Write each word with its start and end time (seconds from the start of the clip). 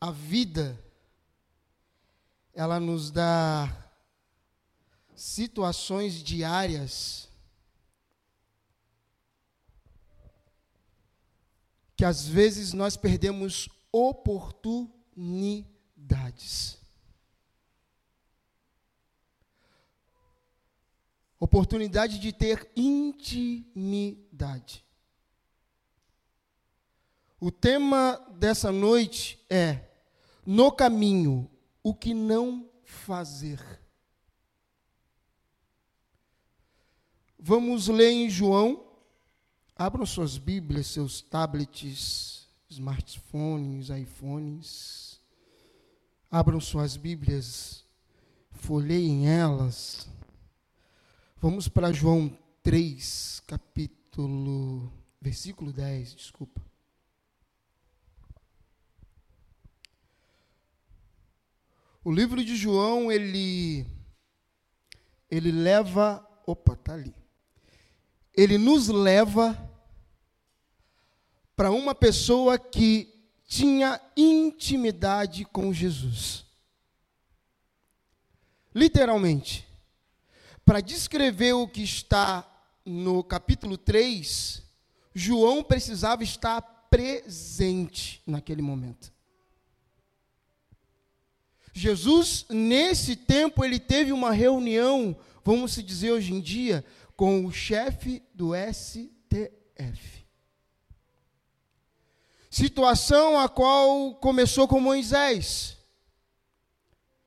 a 0.00 0.10
vida, 0.10 0.78
ela 2.54 2.78
nos 2.78 3.10
dá 3.10 3.90
situações 5.14 6.22
diárias 6.22 7.26
que 11.96 12.04
às 12.04 12.28
vezes 12.28 12.72
nós 12.72 12.96
perdemos 12.96 13.68
oportunidades. 13.90 16.78
Oportunidade 21.40 22.20
de 22.20 22.32
ter 22.32 22.70
intimidade. 22.76 24.84
O 27.40 27.50
tema 27.50 28.24
dessa 28.36 28.70
noite 28.70 29.44
é: 29.50 29.87
no 30.48 30.72
caminho, 30.72 31.46
o 31.82 31.94
que 31.94 32.14
não 32.14 32.70
fazer. 32.82 33.60
Vamos 37.38 37.88
ler 37.88 38.12
em 38.12 38.30
João. 38.30 38.82
Abram 39.76 40.06
suas 40.06 40.38
Bíblias, 40.38 40.86
seus 40.86 41.20
tablets, 41.20 42.48
smartphones, 42.70 43.90
iPhones. 43.90 45.20
Abram 46.30 46.60
suas 46.60 46.96
Bíblias, 46.96 47.84
folheiem 48.50 49.28
elas. 49.28 50.08
Vamos 51.36 51.68
para 51.68 51.92
João 51.92 52.34
3, 52.62 53.42
capítulo, 53.46 54.90
versículo 55.20 55.74
10, 55.74 56.14
desculpa. 56.14 56.67
O 62.04 62.12
livro 62.12 62.44
de 62.44 62.56
João, 62.56 63.10
ele 63.10 63.86
ele 65.30 65.52
leva, 65.52 66.26
opa, 66.46 66.74
tá 66.76 66.94
ali. 66.94 67.14
Ele 68.34 68.56
nos 68.56 68.88
leva 68.88 69.56
para 71.54 71.70
uma 71.70 71.94
pessoa 71.94 72.58
que 72.58 73.12
tinha 73.46 74.00
intimidade 74.16 75.44
com 75.44 75.72
Jesus. 75.72 76.46
Literalmente. 78.74 79.66
Para 80.64 80.80
descrever 80.80 81.54
o 81.54 81.66
que 81.66 81.82
está 81.82 82.46
no 82.84 83.24
capítulo 83.24 83.76
3, 83.76 84.62
João 85.14 85.64
precisava 85.64 86.22
estar 86.22 86.60
presente 86.90 88.22
naquele 88.26 88.62
momento. 88.62 89.12
Jesus, 91.78 92.44
nesse 92.48 93.14
tempo, 93.14 93.64
ele 93.64 93.78
teve 93.78 94.12
uma 94.12 94.32
reunião, 94.32 95.16
vamos 95.44 95.72
se 95.72 95.82
dizer 95.82 96.10
hoje 96.10 96.34
em 96.34 96.40
dia, 96.40 96.84
com 97.16 97.46
o 97.46 97.52
chefe 97.52 98.22
do 98.34 98.50
STF. 98.54 100.26
Situação 102.50 103.38
a 103.38 103.48
qual 103.48 104.14
começou 104.16 104.66
com 104.66 104.80
Moisés, 104.80 105.78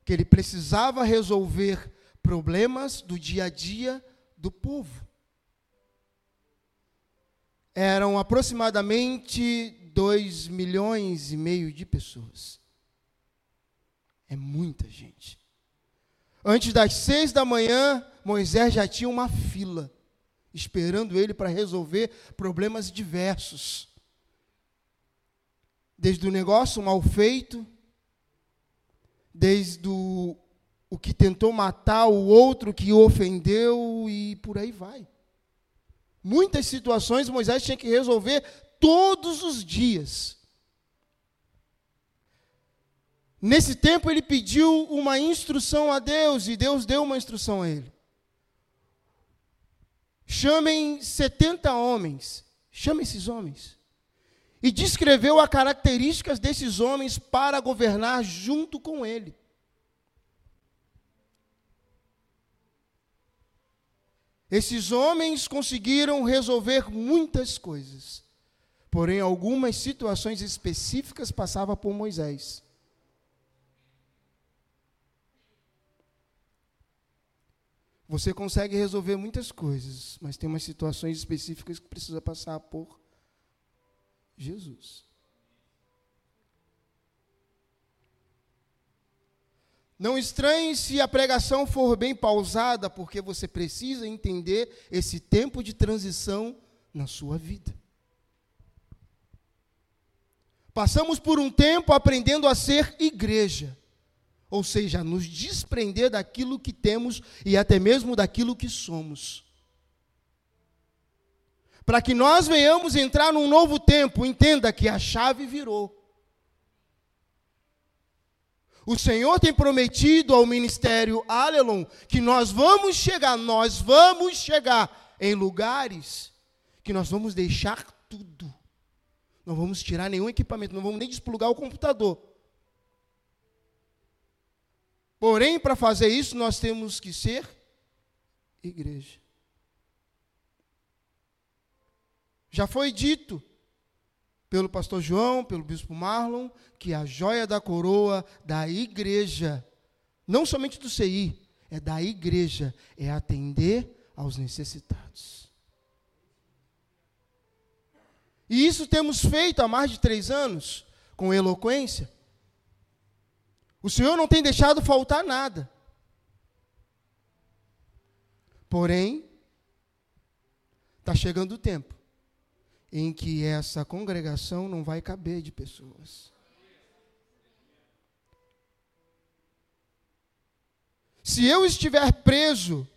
que 0.03 0.11
ele 0.11 0.25
precisava 0.25 1.03
resolver 1.03 1.91
problemas 2.21 3.01
do 3.01 3.17
dia 3.17 3.45
a 3.45 3.49
dia 3.49 4.03
do 4.37 4.51
povo. 4.51 5.07
Eram 7.73 8.19
aproximadamente 8.19 9.91
dois 9.93 10.47
milhões 10.47 11.31
e 11.31 11.37
meio 11.37 11.71
de 11.71 11.85
pessoas. 11.85 12.60
É 14.31 14.35
muita 14.37 14.87
gente. 14.87 15.37
Antes 16.43 16.71
das 16.71 16.93
seis 16.93 17.33
da 17.33 17.43
manhã, 17.43 18.01
Moisés 18.23 18.73
já 18.73 18.87
tinha 18.87 19.09
uma 19.09 19.27
fila, 19.27 19.91
esperando 20.53 21.19
ele 21.19 21.33
para 21.33 21.49
resolver 21.49 22.07
problemas 22.37 22.89
diversos. 22.89 23.89
Desde 25.97 26.25
o 26.25 26.31
negócio 26.31 26.81
mal 26.81 27.01
feito, 27.01 27.67
desde 29.33 29.85
o, 29.89 30.37
o 30.89 30.97
que 30.97 31.13
tentou 31.13 31.51
matar 31.51 32.05
o 32.05 32.27
outro 32.27 32.73
que 32.73 32.93
o 32.93 33.03
ofendeu 33.03 34.05
e 34.07 34.37
por 34.37 34.57
aí 34.57 34.71
vai. 34.71 35.05
Muitas 36.23 36.67
situações 36.67 37.27
Moisés 37.27 37.63
tinha 37.63 37.75
que 37.75 37.89
resolver 37.89 38.39
todos 38.79 39.43
os 39.43 39.61
dias. 39.61 40.37
Nesse 43.41 43.73
tempo 43.73 44.11
ele 44.11 44.21
pediu 44.21 44.83
uma 44.83 45.17
instrução 45.17 45.91
a 45.91 45.97
Deus 45.97 46.47
e 46.47 46.55
Deus 46.55 46.85
deu 46.85 47.01
uma 47.01 47.17
instrução 47.17 47.63
a 47.63 47.69
ele. 47.69 47.91
Chamem 50.27 51.01
70 51.01 51.73
homens, 51.73 52.45
chame 52.69 53.01
esses 53.01 53.27
homens. 53.27 53.77
E 54.61 54.71
descreveu 54.71 55.39
as 55.39 55.49
características 55.49 56.37
desses 56.39 56.79
homens 56.79 57.17
para 57.17 57.59
governar 57.59 58.23
junto 58.23 58.79
com 58.79 59.03
ele. 59.03 59.35
Esses 64.51 64.91
homens 64.91 65.47
conseguiram 65.47 66.23
resolver 66.23 66.91
muitas 66.91 67.57
coisas, 67.57 68.23
porém 68.91 69.19
algumas 69.19 69.77
situações 69.77 70.41
específicas 70.41 71.31
passavam 71.31 71.75
por 71.75 71.91
Moisés. 71.93 72.61
Você 78.11 78.33
consegue 78.33 78.75
resolver 78.75 79.15
muitas 79.15 79.53
coisas, 79.53 80.17
mas 80.19 80.35
tem 80.35 80.49
umas 80.49 80.63
situações 80.63 81.17
específicas 81.17 81.79
que 81.79 81.87
precisa 81.87 82.19
passar 82.19 82.59
por 82.59 82.99
Jesus. 84.35 85.05
Não 89.97 90.17
estranhe 90.17 90.75
se 90.75 90.99
a 90.99 91.07
pregação 91.07 91.65
for 91.65 91.95
bem 91.95 92.13
pausada, 92.13 92.89
porque 92.89 93.21
você 93.21 93.47
precisa 93.47 94.05
entender 94.05 94.87
esse 94.91 95.17
tempo 95.17 95.63
de 95.63 95.73
transição 95.73 96.57
na 96.93 97.07
sua 97.07 97.37
vida. 97.37 97.73
Passamos 100.73 101.17
por 101.17 101.39
um 101.39 101.49
tempo 101.49 101.93
aprendendo 101.93 102.45
a 102.45 102.53
ser 102.53 102.93
igreja 102.99 103.80
ou 104.51 104.65
seja, 104.65 105.01
nos 105.01 105.25
desprender 105.25 106.09
daquilo 106.09 106.59
que 106.59 106.73
temos 106.73 107.21
e 107.45 107.55
até 107.55 107.79
mesmo 107.79 108.17
daquilo 108.17 108.53
que 108.53 108.67
somos. 108.67 109.45
Para 111.85 112.01
que 112.01 112.13
nós 112.13 112.49
venhamos 112.49 112.97
entrar 112.97 113.31
num 113.31 113.47
novo 113.47 113.79
tempo, 113.79 114.25
entenda 114.25 114.73
que 114.73 114.89
a 114.89 114.99
chave 114.99 115.45
virou. 115.45 115.97
O 118.85 118.99
Senhor 118.99 119.39
tem 119.39 119.53
prometido 119.53 120.35
ao 120.35 120.45
ministério 120.45 121.23
Alelon 121.29 121.85
que 122.09 122.19
nós 122.19 122.51
vamos 122.51 122.97
chegar, 122.97 123.37
nós 123.37 123.79
vamos 123.79 124.37
chegar 124.37 125.15
em 125.19 125.33
lugares 125.33 126.31
que 126.83 126.91
nós 126.91 127.09
vamos 127.09 127.33
deixar 127.33 127.85
tudo. 128.09 128.53
Não 129.45 129.55
vamos 129.55 129.81
tirar 129.81 130.09
nenhum 130.09 130.27
equipamento, 130.27 130.75
não 130.75 130.81
vamos 130.81 130.99
nem 130.99 131.07
desplugar 131.07 131.49
o 131.49 131.55
computador. 131.55 132.30
Porém, 135.21 135.59
para 135.59 135.75
fazer 135.75 136.07
isso, 136.07 136.35
nós 136.35 136.59
temos 136.59 136.99
que 136.99 137.13
ser 137.13 137.47
igreja. 138.63 139.19
Já 142.49 142.65
foi 142.65 142.91
dito 142.91 143.39
pelo 144.49 144.67
pastor 144.67 144.99
João, 144.99 145.45
pelo 145.45 145.63
bispo 145.63 145.93
Marlon, 145.93 146.49
que 146.79 146.91
a 146.91 147.05
joia 147.05 147.45
da 147.45 147.61
coroa 147.61 148.25
da 148.43 148.67
igreja, 148.67 149.63
não 150.25 150.43
somente 150.43 150.79
do 150.79 150.89
CI, 150.89 151.39
é 151.69 151.79
da 151.79 152.01
igreja, 152.01 152.73
é 152.97 153.11
atender 153.11 154.11
aos 154.15 154.37
necessitados. 154.37 155.51
E 158.49 158.65
isso 158.65 158.87
temos 158.87 159.23
feito 159.23 159.61
há 159.61 159.67
mais 159.67 159.91
de 159.91 159.99
três 159.99 160.31
anos, 160.31 160.83
com 161.15 161.31
eloquência. 161.31 162.11
O 163.81 163.89
Senhor 163.89 164.15
não 164.15 164.27
tem 164.27 164.43
deixado 164.43 164.81
faltar 164.81 165.23
nada. 165.23 165.69
Porém, 168.69 169.25
está 170.99 171.15
chegando 171.15 171.53
o 171.53 171.57
tempo 171.57 171.95
em 172.91 173.13
que 173.13 173.43
essa 173.43 173.85
congregação 173.85 174.67
não 174.67 174.83
vai 174.83 175.01
caber 175.01 175.41
de 175.41 175.51
pessoas. 175.51 176.31
Se 181.23 181.45
eu 181.45 181.65
estiver 181.65 182.11
preso 182.11 182.87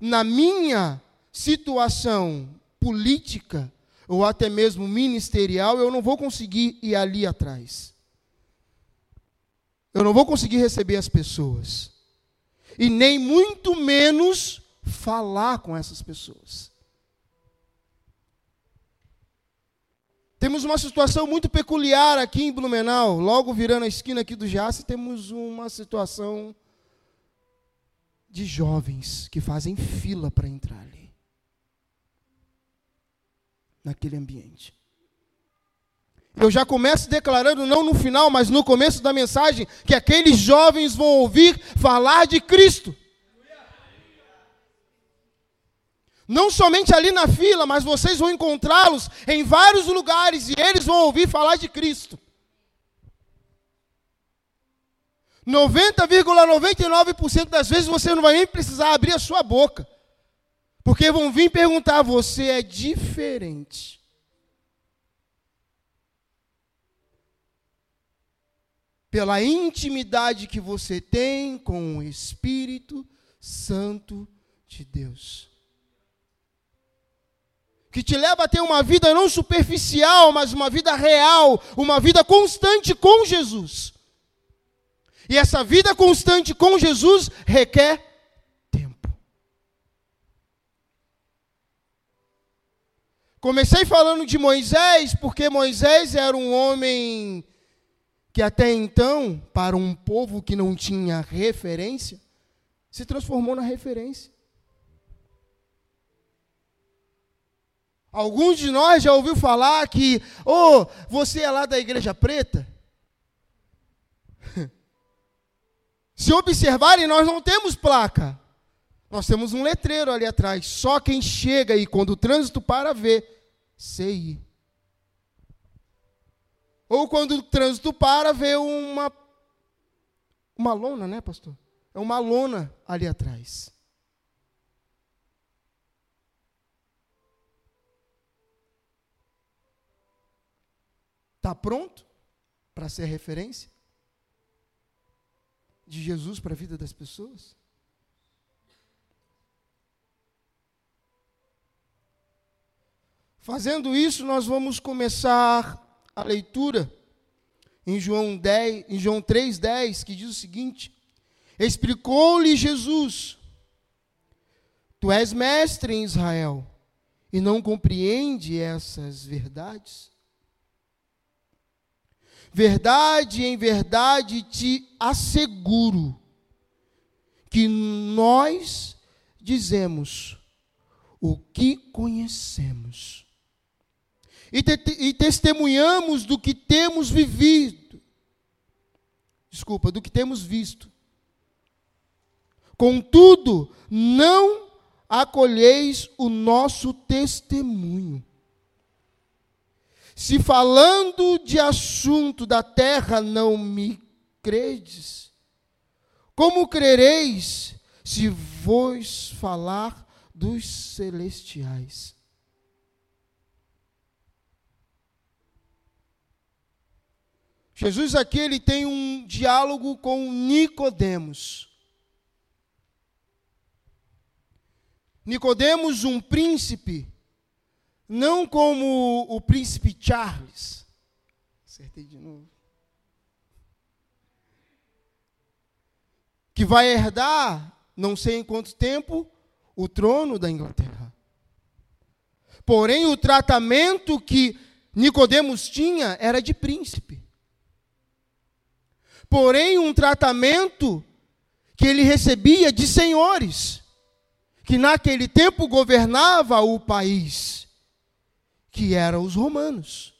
na 0.00 0.22
minha 0.22 1.02
situação 1.32 2.48
política 2.78 3.72
ou 4.06 4.24
até 4.24 4.48
mesmo 4.48 4.86
ministerial, 4.86 5.78
eu 5.78 5.90
não 5.90 6.00
vou 6.00 6.16
conseguir 6.16 6.78
ir 6.82 6.94
ali 6.94 7.26
atrás. 7.26 7.95
Eu 9.96 10.04
não 10.04 10.12
vou 10.12 10.26
conseguir 10.26 10.58
receber 10.58 10.96
as 10.96 11.08
pessoas. 11.08 11.90
E 12.78 12.90
nem 12.90 13.18
muito 13.18 13.74
menos 13.74 14.60
falar 14.82 15.60
com 15.60 15.74
essas 15.74 16.02
pessoas. 16.02 16.70
Temos 20.38 20.64
uma 20.64 20.76
situação 20.76 21.26
muito 21.26 21.48
peculiar 21.48 22.18
aqui 22.18 22.42
em 22.42 22.52
Blumenau, 22.52 23.18
logo 23.18 23.54
virando 23.54 23.84
a 23.84 23.88
esquina 23.88 24.20
aqui 24.20 24.36
do 24.36 24.46
Jace, 24.46 24.84
temos 24.84 25.30
uma 25.30 25.70
situação 25.70 26.54
de 28.28 28.44
jovens 28.44 29.28
que 29.28 29.40
fazem 29.40 29.74
fila 29.76 30.30
para 30.30 30.46
entrar 30.46 30.78
ali, 30.78 31.10
naquele 33.82 34.16
ambiente. 34.18 34.75
Eu 36.36 36.50
já 36.50 36.66
começo 36.66 37.08
declarando, 37.08 37.64
não 37.64 37.82
no 37.82 37.94
final, 37.94 38.28
mas 38.28 38.50
no 38.50 38.62
começo 38.62 39.02
da 39.02 39.12
mensagem, 39.12 39.66
que 39.86 39.94
aqueles 39.94 40.36
jovens 40.36 40.94
vão 40.94 41.06
ouvir 41.06 41.58
falar 41.76 42.26
de 42.26 42.40
Cristo. 42.40 42.94
Não 46.28 46.50
somente 46.50 46.94
ali 46.94 47.10
na 47.10 47.26
fila, 47.26 47.64
mas 47.64 47.84
vocês 47.84 48.18
vão 48.18 48.30
encontrá-los 48.30 49.08
em 49.26 49.44
vários 49.44 49.86
lugares 49.86 50.50
e 50.50 50.54
eles 50.58 50.84
vão 50.84 51.04
ouvir 51.04 51.26
falar 51.28 51.56
de 51.56 51.68
Cristo. 51.68 52.18
90,99% 55.46 57.48
das 57.48 57.70
vezes 57.70 57.86
você 57.86 58.12
não 58.14 58.22
vai 58.22 58.34
nem 58.34 58.46
precisar 58.46 58.92
abrir 58.92 59.14
a 59.14 59.18
sua 59.18 59.42
boca. 59.42 59.88
Porque 60.82 61.10
vão 61.12 61.32
vir 61.32 61.50
perguntar: 61.50 62.02
você 62.02 62.44
é 62.46 62.62
diferente. 62.62 63.95
Pela 69.16 69.42
intimidade 69.42 70.46
que 70.46 70.60
você 70.60 71.00
tem 71.00 71.56
com 71.56 71.96
o 71.96 72.02
Espírito 72.02 73.02
Santo 73.40 74.28
de 74.68 74.84
Deus. 74.84 75.48
Que 77.90 78.02
te 78.02 78.14
leva 78.14 78.44
a 78.44 78.46
ter 78.46 78.60
uma 78.60 78.82
vida 78.82 79.14
não 79.14 79.26
superficial, 79.26 80.32
mas 80.32 80.52
uma 80.52 80.68
vida 80.68 80.94
real, 80.94 81.62
uma 81.78 81.98
vida 81.98 82.22
constante 82.22 82.94
com 82.94 83.24
Jesus. 83.24 83.94
E 85.30 85.38
essa 85.38 85.64
vida 85.64 85.94
constante 85.94 86.54
com 86.54 86.78
Jesus 86.78 87.30
requer 87.46 87.96
tempo. 88.70 89.08
Comecei 93.40 93.86
falando 93.86 94.26
de 94.26 94.36
Moisés, 94.36 95.14
porque 95.14 95.48
Moisés 95.48 96.14
era 96.14 96.36
um 96.36 96.52
homem 96.52 97.42
que 98.36 98.42
até 98.42 98.70
então, 98.70 99.42
para 99.54 99.74
um 99.74 99.94
povo 99.94 100.42
que 100.42 100.54
não 100.54 100.76
tinha 100.76 101.22
referência, 101.22 102.20
se 102.90 103.06
transformou 103.06 103.56
na 103.56 103.62
referência. 103.62 104.30
Alguns 108.12 108.58
de 108.58 108.70
nós 108.70 109.02
já 109.02 109.14
ouviu 109.14 109.34
falar 109.34 109.88
que, 109.88 110.20
oh, 110.44 110.84
você 111.08 111.40
é 111.40 111.50
lá 111.50 111.64
da 111.64 111.78
igreja 111.78 112.12
preta? 112.14 112.68
Se 116.14 116.30
observarem, 116.34 117.06
nós 117.06 117.26
não 117.26 117.40
temos 117.40 117.74
placa. 117.74 118.38
Nós 119.10 119.26
temos 119.26 119.54
um 119.54 119.62
letreiro 119.62 120.12
ali 120.12 120.26
atrás. 120.26 120.66
Só 120.66 121.00
quem 121.00 121.22
chega 121.22 121.72
aí 121.72 121.86
quando 121.86 122.10
o 122.10 122.16
trânsito 122.16 122.60
para 122.60 122.92
vê. 122.92 123.26
CI. 123.78 124.45
Ou 126.88 127.08
quando 127.08 127.32
o 127.32 127.42
trânsito 127.42 127.92
para, 127.92 128.32
vê 128.32 128.56
uma 128.56 129.12
uma 130.56 130.72
lona, 130.72 131.06
né, 131.06 131.20
pastor? 131.20 131.56
É 131.92 131.98
uma 131.98 132.18
lona 132.18 132.74
ali 132.86 133.06
atrás. 133.06 133.70
Está 141.36 141.54
pronto 141.54 142.06
para 142.74 142.88
ser 142.88 143.04
referência? 143.04 143.70
de 145.86 146.02
Jesus 146.02 146.40
para 146.40 146.52
a 146.52 146.56
vida 146.56 146.76
das 146.76 146.92
pessoas? 146.92 147.54
Fazendo 153.38 153.94
isso, 153.94 154.24
nós 154.24 154.44
vamos 154.44 154.80
começar 154.80 155.80
a 156.16 156.24
leitura 156.24 156.90
em 157.86 158.00
João 158.00 158.38
10, 158.38 158.86
em 158.88 158.98
João 158.98 159.20
3:10, 159.20 160.02
que 160.02 160.16
diz 160.16 160.30
o 160.30 160.34
seguinte: 160.34 160.92
Explicou-lhe 161.58 162.56
Jesus: 162.56 163.38
Tu 164.98 165.12
és 165.12 165.34
mestre 165.34 165.92
em 165.92 166.02
Israel 166.02 166.66
e 167.30 167.40
não 167.40 167.60
compreende 167.60 168.58
essas 168.58 169.24
verdades? 169.24 170.10
Verdade 172.52 173.44
em 173.44 173.56
verdade 173.58 174.42
te 174.42 174.88
asseguro 174.98 176.18
que 177.50 177.68
nós 177.68 178.96
dizemos 179.38 180.38
o 181.20 181.36
que 181.36 181.76
conhecemos 181.76 183.25
e, 184.52 184.62
te, 184.62 184.78
e 184.98 185.12
testemunhamos 185.12 186.24
do 186.24 186.38
que 186.38 186.54
temos 186.54 187.10
vivido. 187.10 188.00
Desculpa, 189.50 189.90
do 189.90 190.02
que 190.02 190.10
temos 190.10 190.42
visto. 190.42 190.90
Contudo, 192.76 193.72
não 193.90 194.68
acolheis 195.08 196.10
o 196.18 196.28
nosso 196.28 196.92
testemunho. 196.92 198.24
Se 200.14 200.38
falando 200.38 201.38
de 201.44 201.58
assunto 201.58 202.46
da 202.46 202.62
terra 202.62 203.20
não 203.20 203.56
me 203.58 204.00
credes, 204.42 205.30
como 206.34 206.66
crereis 206.68 207.74
se 208.04 208.28
vos 208.28 209.30
falar 209.40 210.06
dos 210.34 210.66
celestiais? 210.66 212.15
Jesus 217.78 218.14
aqui 218.14 218.38
ele 218.38 218.58
tem 218.58 218.86
um 218.86 219.26
diálogo 219.26 219.98
com 219.98 220.32
Nicodemos. 220.32 221.68
Nicodemos, 225.26 226.02
um 226.02 226.18
príncipe, 226.18 227.06
não 228.08 228.46
como 228.46 229.26
o 229.28 229.38
príncipe 229.42 229.94
Charles. 230.00 230.86
Acertei 231.66 232.04
de 232.04 232.16
novo. 232.16 232.48
Que 236.54 236.64
vai 236.64 236.90
herdar, 236.90 237.78
não 237.94 238.16
sei 238.16 238.36
em 238.36 238.44
quanto 238.44 238.74
tempo, 238.74 239.30
o 239.76 239.86
trono 239.86 240.38
da 240.38 240.50
Inglaterra. 240.50 241.12
Porém, 242.64 243.04
o 243.04 243.18
tratamento 243.18 244.18
que 244.18 244.58
Nicodemos 244.94 245.68
tinha 245.68 246.16
era 246.18 246.40
de 246.40 246.54
príncipe. 246.54 247.25
Porém, 249.36 249.78
um 249.78 249.92
tratamento 249.92 251.04
que 251.76 251.86
ele 251.86 252.02
recebia 252.02 252.72
de 252.72 252.86
senhores, 252.86 253.82
que 254.64 254.78
naquele 254.78 255.28
tempo 255.28 255.68
governava 255.68 256.62
o 256.62 256.80
país 256.80 257.68
que 258.70 258.94
eram 258.94 259.20
os 259.22 259.34
romanos. 259.34 260.14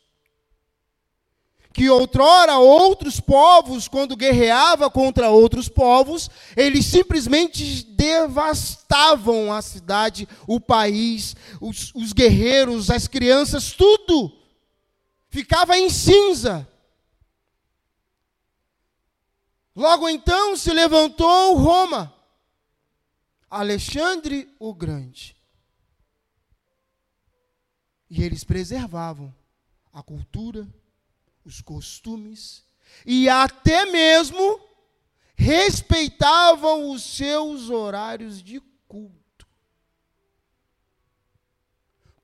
Que 1.72 1.88
outrora 1.88 2.58
outros 2.58 3.18
povos, 3.18 3.88
quando 3.88 4.18
guerreava 4.18 4.90
contra 4.90 5.30
outros 5.30 5.66
povos, 5.66 6.28
eles 6.54 6.84
simplesmente 6.84 7.84
devastavam 7.84 9.50
a 9.50 9.62
cidade, 9.62 10.28
o 10.46 10.60
país, 10.60 11.34
os, 11.58 11.90
os 11.94 12.12
guerreiros, 12.12 12.90
as 12.90 13.08
crianças, 13.08 13.72
tudo 13.72 14.30
ficava 15.30 15.78
em 15.78 15.88
cinza. 15.88 16.68
Logo 19.76 20.08
então 20.08 20.56
se 20.56 20.72
levantou 20.72 21.54
Roma, 21.58 22.10
Alexandre 23.50 24.50
o 24.58 24.72
Grande. 24.72 25.36
E 28.08 28.22
eles 28.22 28.42
preservavam 28.42 29.34
a 29.92 30.02
cultura, 30.02 30.66
os 31.44 31.60
costumes 31.60 32.64
e 33.04 33.28
até 33.28 33.84
mesmo 33.84 34.60
respeitavam 35.34 36.90
os 36.90 37.02
seus 37.02 37.68
horários 37.68 38.42
de 38.42 38.60
culto. 38.88 39.46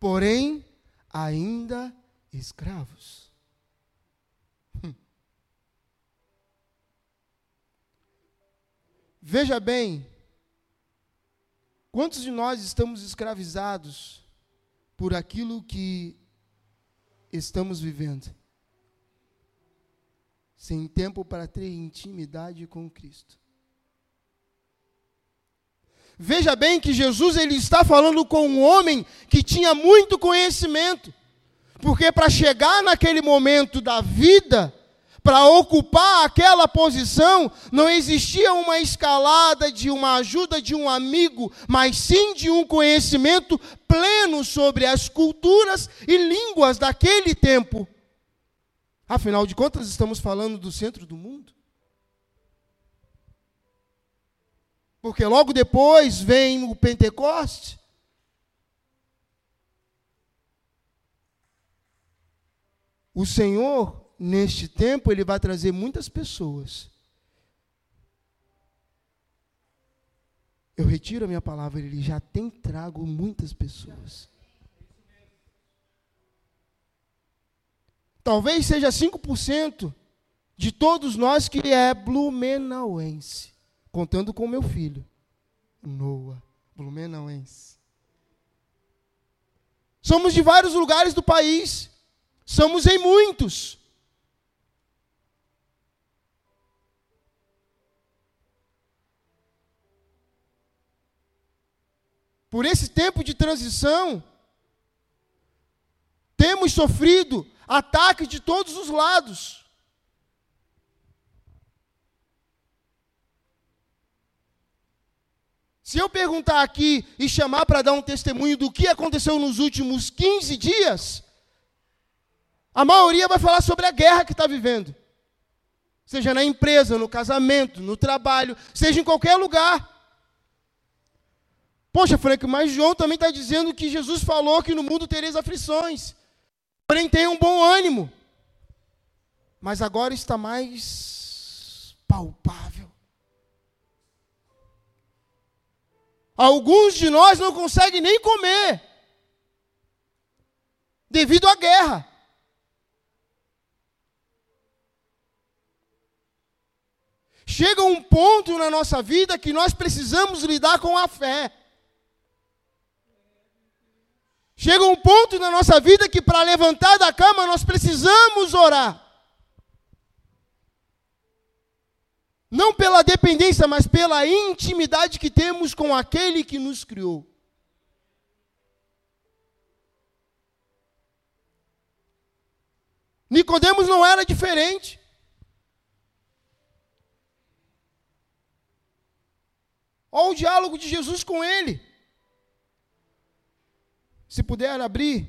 Porém, 0.00 0.64
ainda 1.10 1.94
escravos. 2.32 3.31
Veja 9.24 9.60
bem, 9.60 10.04
quantos 11.92 12.22
de 12.22 12.30
nós 12.32 12.60
estamos 12.60 13.04
escravizados 13.04 14.20
por 14.96 15.14
aquilo 15.14 15.62
que 15.62 16.16
estamos 17.32 17.80
vivendo? 17.80 18.34
Sem 20.56 20.88
tempo 20.88 21.24
para 21.24 21.46
ter 21.46 21.68
intimidade 21.68 22.66
com 22.66 22.90
Cristo. 22.90 23.38
Veja 26.18 26.56
bem 26.56 26.80
que 26.80 26.92
Jesus 26.92 27.36
ele 27.36 27.54
está 27.54 27.84
falando 27.84 28.26
com 28.26 28.48
um 28.48 28.60
homem 28.60 29.06
que 29.28 29.40
tinha 29.40 29.72
muito 29.72 30.18
conhecimento. 30.18 31.14
Porque 31.80 32.10
para 32.10 32.28
chegar 32.28 32.82
naquele 32.82 33.22
momento 33.22 33.80
da 33.80 34.00
vida, 34.00 34.74
para 35.22 35.46
ocupar 35.46 36.24
aquela 36.24 36.66
posição, 36.66 37.50
não 37.70 37.88
existia 37.88 38.52
uma 38.52 38.80
escalada 38.80 39.70
de 39.70 39.88
uma 39.88 40.16
ajuda 40.16 40.60
de 40.60 40.74
um 40.74 40.88
amigo, 40.88 41.52
mas 41.68 41.96
sim 41.96 42.34
de 42.34 42.50
um 42.50 42.64
conhecimento 42.64 43.58
pleno 43.86 44.44
sobre 44.44 44.84
as 44.84 45.08
culturas 45.08 45.88
e 46.08 46.16
línguas 46.16 46.76
daquele 46.76 47.34
tempo. 47.34 47.86
Afinal 49.08 49.46
de 49.46 49.54
contas, 49.54 49.88
estamos 49.88 50.18
falando 50.18 50.58
do 50.58 50.72
centro 50.72 51.06
do 51.06 51.16
mundo. 51.16 51.52
Porque 55.00 55.24
logo 55.24 55.52
depois 55.52 56.20
vem 56.20 56.64
o 56.64 56.74
Pentecoste. 56.74 57.78
O 63.14 63.26
Senhor, 63.26 64.01
neste 64.22 64.68
tempo, 64.68 65.10
Ele 65.10 65.24
vai 65.24 65.40
trazer 65.40 65.72
muitas 65.72 66.08
pessoas. 66.08 66.88
Eu 70.76 70.86
retiro 70.86 71.24
a 71.24 71.28
minha 71.28 71.40
palavra, 71.40 71.80
Ele 71.80 72.00
já 72.00 72.20
tem 72.20 72.48
trago 72.48 73.04
muitas 73.04 73.52
pessoas. 73.52 74.28
Talvez 78.22 78.66
seja 78.66 78.88
5% 78.88 79.92
de 80.56 80.70
todos 80.70 81.16
nós 81.16 81.48
que 81.48 81.58
é 81.68 81.92
blumenauense 81.92 83.50
contando 83.90 84.32
com 84.32 84.46
meu 84.46 84.62
filho, 84.62 85.04
Noah, 85.82 86.40
blumenauense. 86.76 87.76
Somos 90.00 90.32
de 90.32 90.40
vários 90.40 90.74
lugares 90.74 91.12
do 91.12 91.22
país, 91.22 91.90
somos 92.46 92.86
em 92.86 92.98
muitos. 92.98 93.81
Por 102.52 102.66
esse 102.66 102.90
tempo 102.90 103.24
de 103.24 103.32
transição, 103.32 104.22
temos 106.36 106.74
sofrido 106.74 107.50
ataques 107.66 108.28
de 108.28 108.40
todos 108.40 108.76
os 108.76 108.90
lados. 108.90 109.64
Se 115.82 115.96
eu 115.96 116.10
perguntar 116.10 116.60
aqui 116.60 117.06
e 117.18 117.26
chamar 117.26 117.64
para 117.64 117.80
dar 117.80 117.94
um 117.94 118.02
testemunho 118.02 118.58
do 118.58 118.70
que 118.70 118.86
aconteceu 118.86 119.38
nos 119.38 119.58
últimos 119.58 120.10
15 120.10 120.54
dias, 120.58 121.24
a 122.74 122.84
maioria 122.84 123.28
vai 123.28 123.38
falar 123.38 123.62
sobre 123.62 123.86
a 123.86 123.90
guerra 123.90 124.26
que 124.26 124.32
está 124.32 124.46
vivendo. 124.46 124.94
Seja 126.04 126.34
na 126.34 126.44
empresa, 126.44 126.98
no 126.98 127.08
casamento, 127.08 127.80
no 127.80 127.96
trabalho, 127.96 128.54
seja 128.74 129.00
em 129.00 129.04
qualquer 129.04 129.36
lugar. 129.36 129.91
Poxa, 131.92 132.16
Frank, 132.16 132.46
mas 132.46 132.70
João 132.70 132.94
também 132.94 133.16
está 133.16 133.30
dizendo 133.30 133.74
que 133.74 133.90
Jesus 133.90 134.24
falou 134.24 134.62
que 134.62 134.74
no 134.74 134.82
mundo 134.82 135.06
tereis 135.06 135.36
aflições. 135.36 136.14
Porém, 136.86 137.08
tenha 137.08 137.28
um 137.28 137.38
bom 137.38 137.62
ânimo. 137.62 138.10
Mas 139.60 139.82
agora 139.82 140.14
está 140.14 140.38
mais 140.38 141.94
palpável. 142.08 142.90
Alguns 146.34 146.94
de 146.94 147.10
nós 147.10 147.38
não 147.38 147.52
conseguem 147.52 148.00
nem 148.00 148.18
comer, 148.20 148.82
devido 151.08 151.46
à 151.46 151.54
guerra. 151.54 152.08
Chega 157.46 157.82
um 157.82 158.02
ponto 158.02 158.56
na 158.56 158.70
nossa 158.70 159.02
vida 159.02 159.38
que 159.38 159.52
nós 159.52 159.74
precisamos 159.74 160.42
lidar 160.42 160.78
com 160.78 160.96
a 160.96 161.06
fé. 161.06 161.52
Chega 164.62 164.84
um 164.84 164.94
ponto 164.94 165.40
na 165.40 165.50
nossa 165.50 165.80
vida 165.80 166.08
que 166.08 166.22
para 166.22 166.44
levantar 166.44 166.96
da 166.96 167.12
cama 167.12 167.48
nós 167.48 167.64
precisamos 167.64 168.54
orar. 168.54 168.92
Não 172.48 172.72
pela 172.72 173.02
dependência, 173.02 173.66
mas 173.66 173.88
pela 173.88 174.24
intimidade 174.24 175.18
que 175.18 175.28
temos 175.28 175.74
com 175.74 175.92
aquele 175.92 176.44
que 176.44 176.60
nos 176.60 176.84
criou. 176.84 177.28
Nicodemos 183.28 183.88
não 183.88 184.06
era 184.06 184.24
diferente. 184.24 185.00
Olha 190.12 190.30
o 190.30 190.34
diálogo 190.36 190.78
de 190.78 190.88
Jesus 190.88 191.24
com 191.24 191.42
ele. 191.42 191.91
Se 194.32 194.42
puder 194.42 194.80
abrir, 194.80 195.28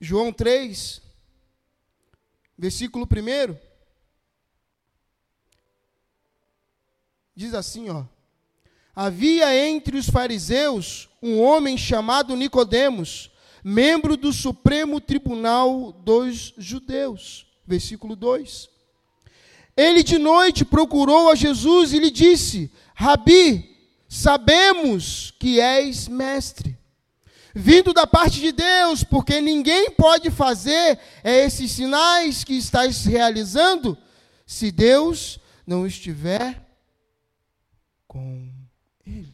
João 0.00 0.32
3, 0.32 1.00
versículo 2.58 3.06
1. 3.06 3.56
Diz 7.32 7.54
assim, 7.54 7.90
ó: 7.90 8.02
Havia 8.92 9.56
entre 9.56 9.96
os 9.96 10.10
fariseus 10.10 11.08
um 11.22 11.40
homem 11.40 11.78
chamado 11.78 12.34
Nicodemos, 12.34 13.30
membro 13.62 14.16
do 14.16 14.32
Supremo 14.32 15.00
Tribunal 15.00 15.92
dos 15.92 16.54
Judeus. 16.58 17.46
Versículo 17.64 18.16
2. 18.16 18.68
Ele 19.76 20.02
de 20.02 20.18
noite 20.18 20.64
procurou 20.64 21.30
a 21.30 21.36
Jesus 21.36 21.92
e 21.92 22.00
lhe 22.00 22.10
disse: 22.10 22.68
Rabi, 22.96 23.78
sabemos 24.08 25.32
que 25.38 25.60
és 25.60 26.08
mestre, 26.08 26.73
vindo 27.54 27.92
da 27.92 28.06
parte 28.06 28.40
de 28.40 28.50
Deus, 28.50 29.04
porque 29.04 29.40
ninguém 29.40 29.90
pode 29.92 30.30
fazer 30.30 30.98
esses 31.22 31.70
sinais 31.70 32.42
que 32.42 32.54
estás 32.54 33.04
realizando 33.04 33.96
se 34.44 34.72
Deus 34.72 35.38
não 35.64 35.86
estiver 35.86 36.60
com 38.08 38.50
ele. 39.06 39.32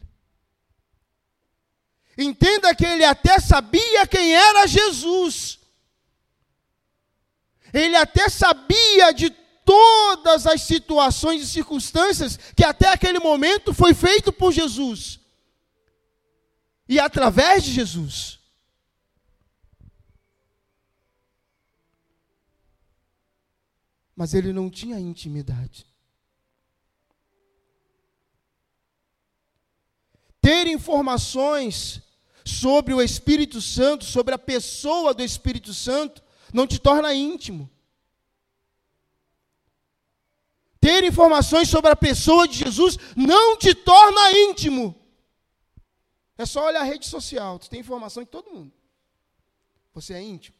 Entenda 2.17 2.75
que 2.75 2.85
ele 2.85 3.03
até 3.03 3.39
sabia 3.39 4.05
quem 4.05 4.35
era 4.35 4.67
Jesus. 4.67 5.59
Ele 7.73 7.95
até 7.95 8.29
sabia 8.29 9.11
de 9.13 9.31
todas 9.65 10.45
as 10.45 10.61
situações 10.61 11.41
e 11.41 11.47
circunstâncias 11.47 12.37
que 12.55 12.63
até 12.63 12.89
aquele 12.89 13.19
momento 13.19 13.73
foi 13.73 13.93
feito 13.93 14.31
por 14.31 14.51
Jesus. 14.51 15.20
E 16.91 16.99
através 16.99 17.63
de 17.63 17.71
Jesus. 17.71 18.39
Mas 24.15 24.33
ele 24.33 24.51
não 24.51 24.69
tinha 24.69 24.99
intimidade. 24.99 25.85
ter 30.41 30.65
informações 30.67 32.01
sobre 32.43 32.93
o 32.93 33.01
Espírito 33.01 33.61
Santo, 33.61 34.03
sobre 34.03 34.33
a 34.33 34.39
pessoa 34.39 35.13
do 35.13 35.23
Espírito 35.23 35.73
Santo, 35.73 36.21
não 36.51 36.65
te 36.65 36.79
torna 36.79 37.13
íntimo. 37.13 37.69
Ter 40.79 41.03
informações 41.03 41.69
sobre 41.69 41.91
a 41.91 41.95
pessoa 41.95 42.47
de 42.47 42.57
Jesus 42.57 42.97
não 43.15 43.55
te 43.55 43.75
torna 43.75 44.31
íntimo. 44.31 45.00
É 46.41 46.45
só 46.47 46.65
olhar 46.65 46.81
a 46.81 46.83
rede 46.83 47.05
social, 47.05 47.59
tu 47.59 47.69
tem 47.69 47.81
informação 47.81 48.23
de 48.23 48.29
todo 48.29 48.49
mundo. 48.49 48.71
Você 49.93 50.15
é 50.15 50.21
íntimo. 50.23 50.55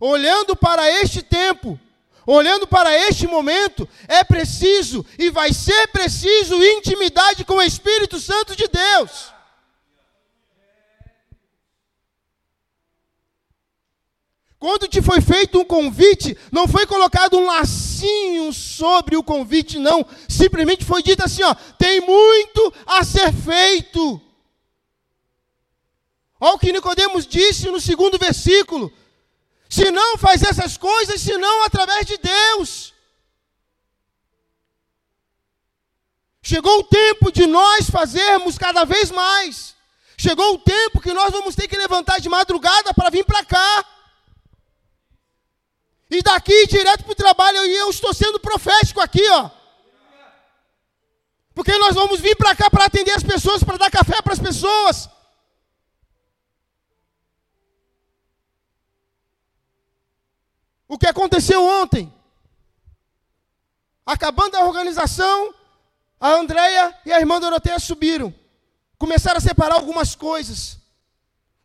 Olhando 0.00 0.56
para 0.56 0.90
este 0.90 1.20
tempo, 1.22 1.78
olhando 2.24 2.66
para 2.66 2.90
este 3.06 3.26
momento, 3.26 3.86
é 4.08 4.24
preciso 4.24 5.04
e 5.18 5.28
vai 5.28 5.52
ser 5.52 5.88
preciso 5.88 6.54
intimidade 6.64 7.44
com 7.44 7.56
o 7.56 7.62
Espírito 7.62 8.18
Santo 8.18 8.56
de 8.56 8.66
Deus. 8.66 9.30
Quando 14.58 14.88
te 14.88 15.02
foi 15.02 15.20
feito 15.20 15.60
um 15.60 15.66
convite, 15.66 16.34
não 16.50 16.66
foi 16.66 16.86
colocado 16.86 17.36
um 17.36 17.44
lacinho 17.44 17.87
sobre 18.52 19.16
o 19.16 19.22
convite, 19.22 19.78
não. 19.78 20.06
Simplesmente 20.28 20.84
foi 20.84 21.02
dito 21.02 21.24
assim: 21.24 21.42
ó, 21.42 21.54
tem 21.78 22.00
muito 22.00 22.72
a 22.86 23.04
ser 23.04 23.32
feito. 23.32 24.20
Olha 26.40 26.54
o 26.54 26.58
que 26.58 26.72
Nicodemos 26.72 27.26
disse 27.26 27.68
no 27.68 27.80
segundo 27.80 28.18
versículo. 28.18 28.92
Se 29.68 29.90
não 29.90 30.16
faz 30.16 30.42
essas 30.42 30.76
coisas, 30.76 31.20
senão 31.20 31.64
através 31.64 32.06
de 32.06 32.16
Deus. 32.16 32.94
Chegou 36.42 36.78
o 36.78 36.84
tempo 36.84 37.30
de 37.30 37.46
nós 37.46 37.90
fazermos 37.90 38.56
cada 38.56 38.84
vez 38.84 39.10
mais. 39.10 39.76
Chegou 40.16 40.54
o 40.54 40.58
tempo 40.58 41.00
que 41.00 41.12
nós 41.12 41.30
vamos 41.30 41.54
ter 41.54 41.68
que 41.68 41.76
levantar 41.76 42.20
de 42.20 42.28
madrugada 42.28 42.94
para 42.94 43.10
vir 43.10 43.24
para 43.24 43.44
cá. 43.44 43.84
E 46.10 46.22
daqui 46.22 46.66
direto 46.66 47.04
para 47.04 47.12
o 47.12 47.16
trabalho, 47.16 47.66
e 47.66 47.76
eu 47.76 47.90
estou 47.90 48.14
sendo 48.14 48.40
profético 48.40 49.00
aqui, 49.00 49.26
ó. 49.30 49.50
Porque 51.54 51.76
nós 51.76 51.94
vamos 51.94 52.20
vir 52.20 52.36
para 52.36 52.54
cá 52.54 52.70
para 52.70 52.84
atender 52.84 53.12
as 53.12 53.22
pessoas, 53.22 53.64
para 53.64 53.76
dar 53.76 53.90
café 53.90 54.22
para 54.22 54.32
as 54.32 54.38
pessoas. 54.38 55.08
O 60.86 60.96
que 60.96 61.06
aconteceu 61.06 61.62
ontem? 61.62 62.12
Acabando 64.06 64.56
a 64.56 64.64
organização, 64.64 65.54
a 66.18 66.30
Andréia 66.30 66.98
e 67.04 67.12
a 67.12 67.20
irmã 67.20 67.38
Doroteia 67.38 67.78
subiram. 67.78 68.34
Começaram 68.96 69.36
a 69.36 69.40
separar 69.40 69.74
algumas 69.74 70.14
coisas. 70.14 70.78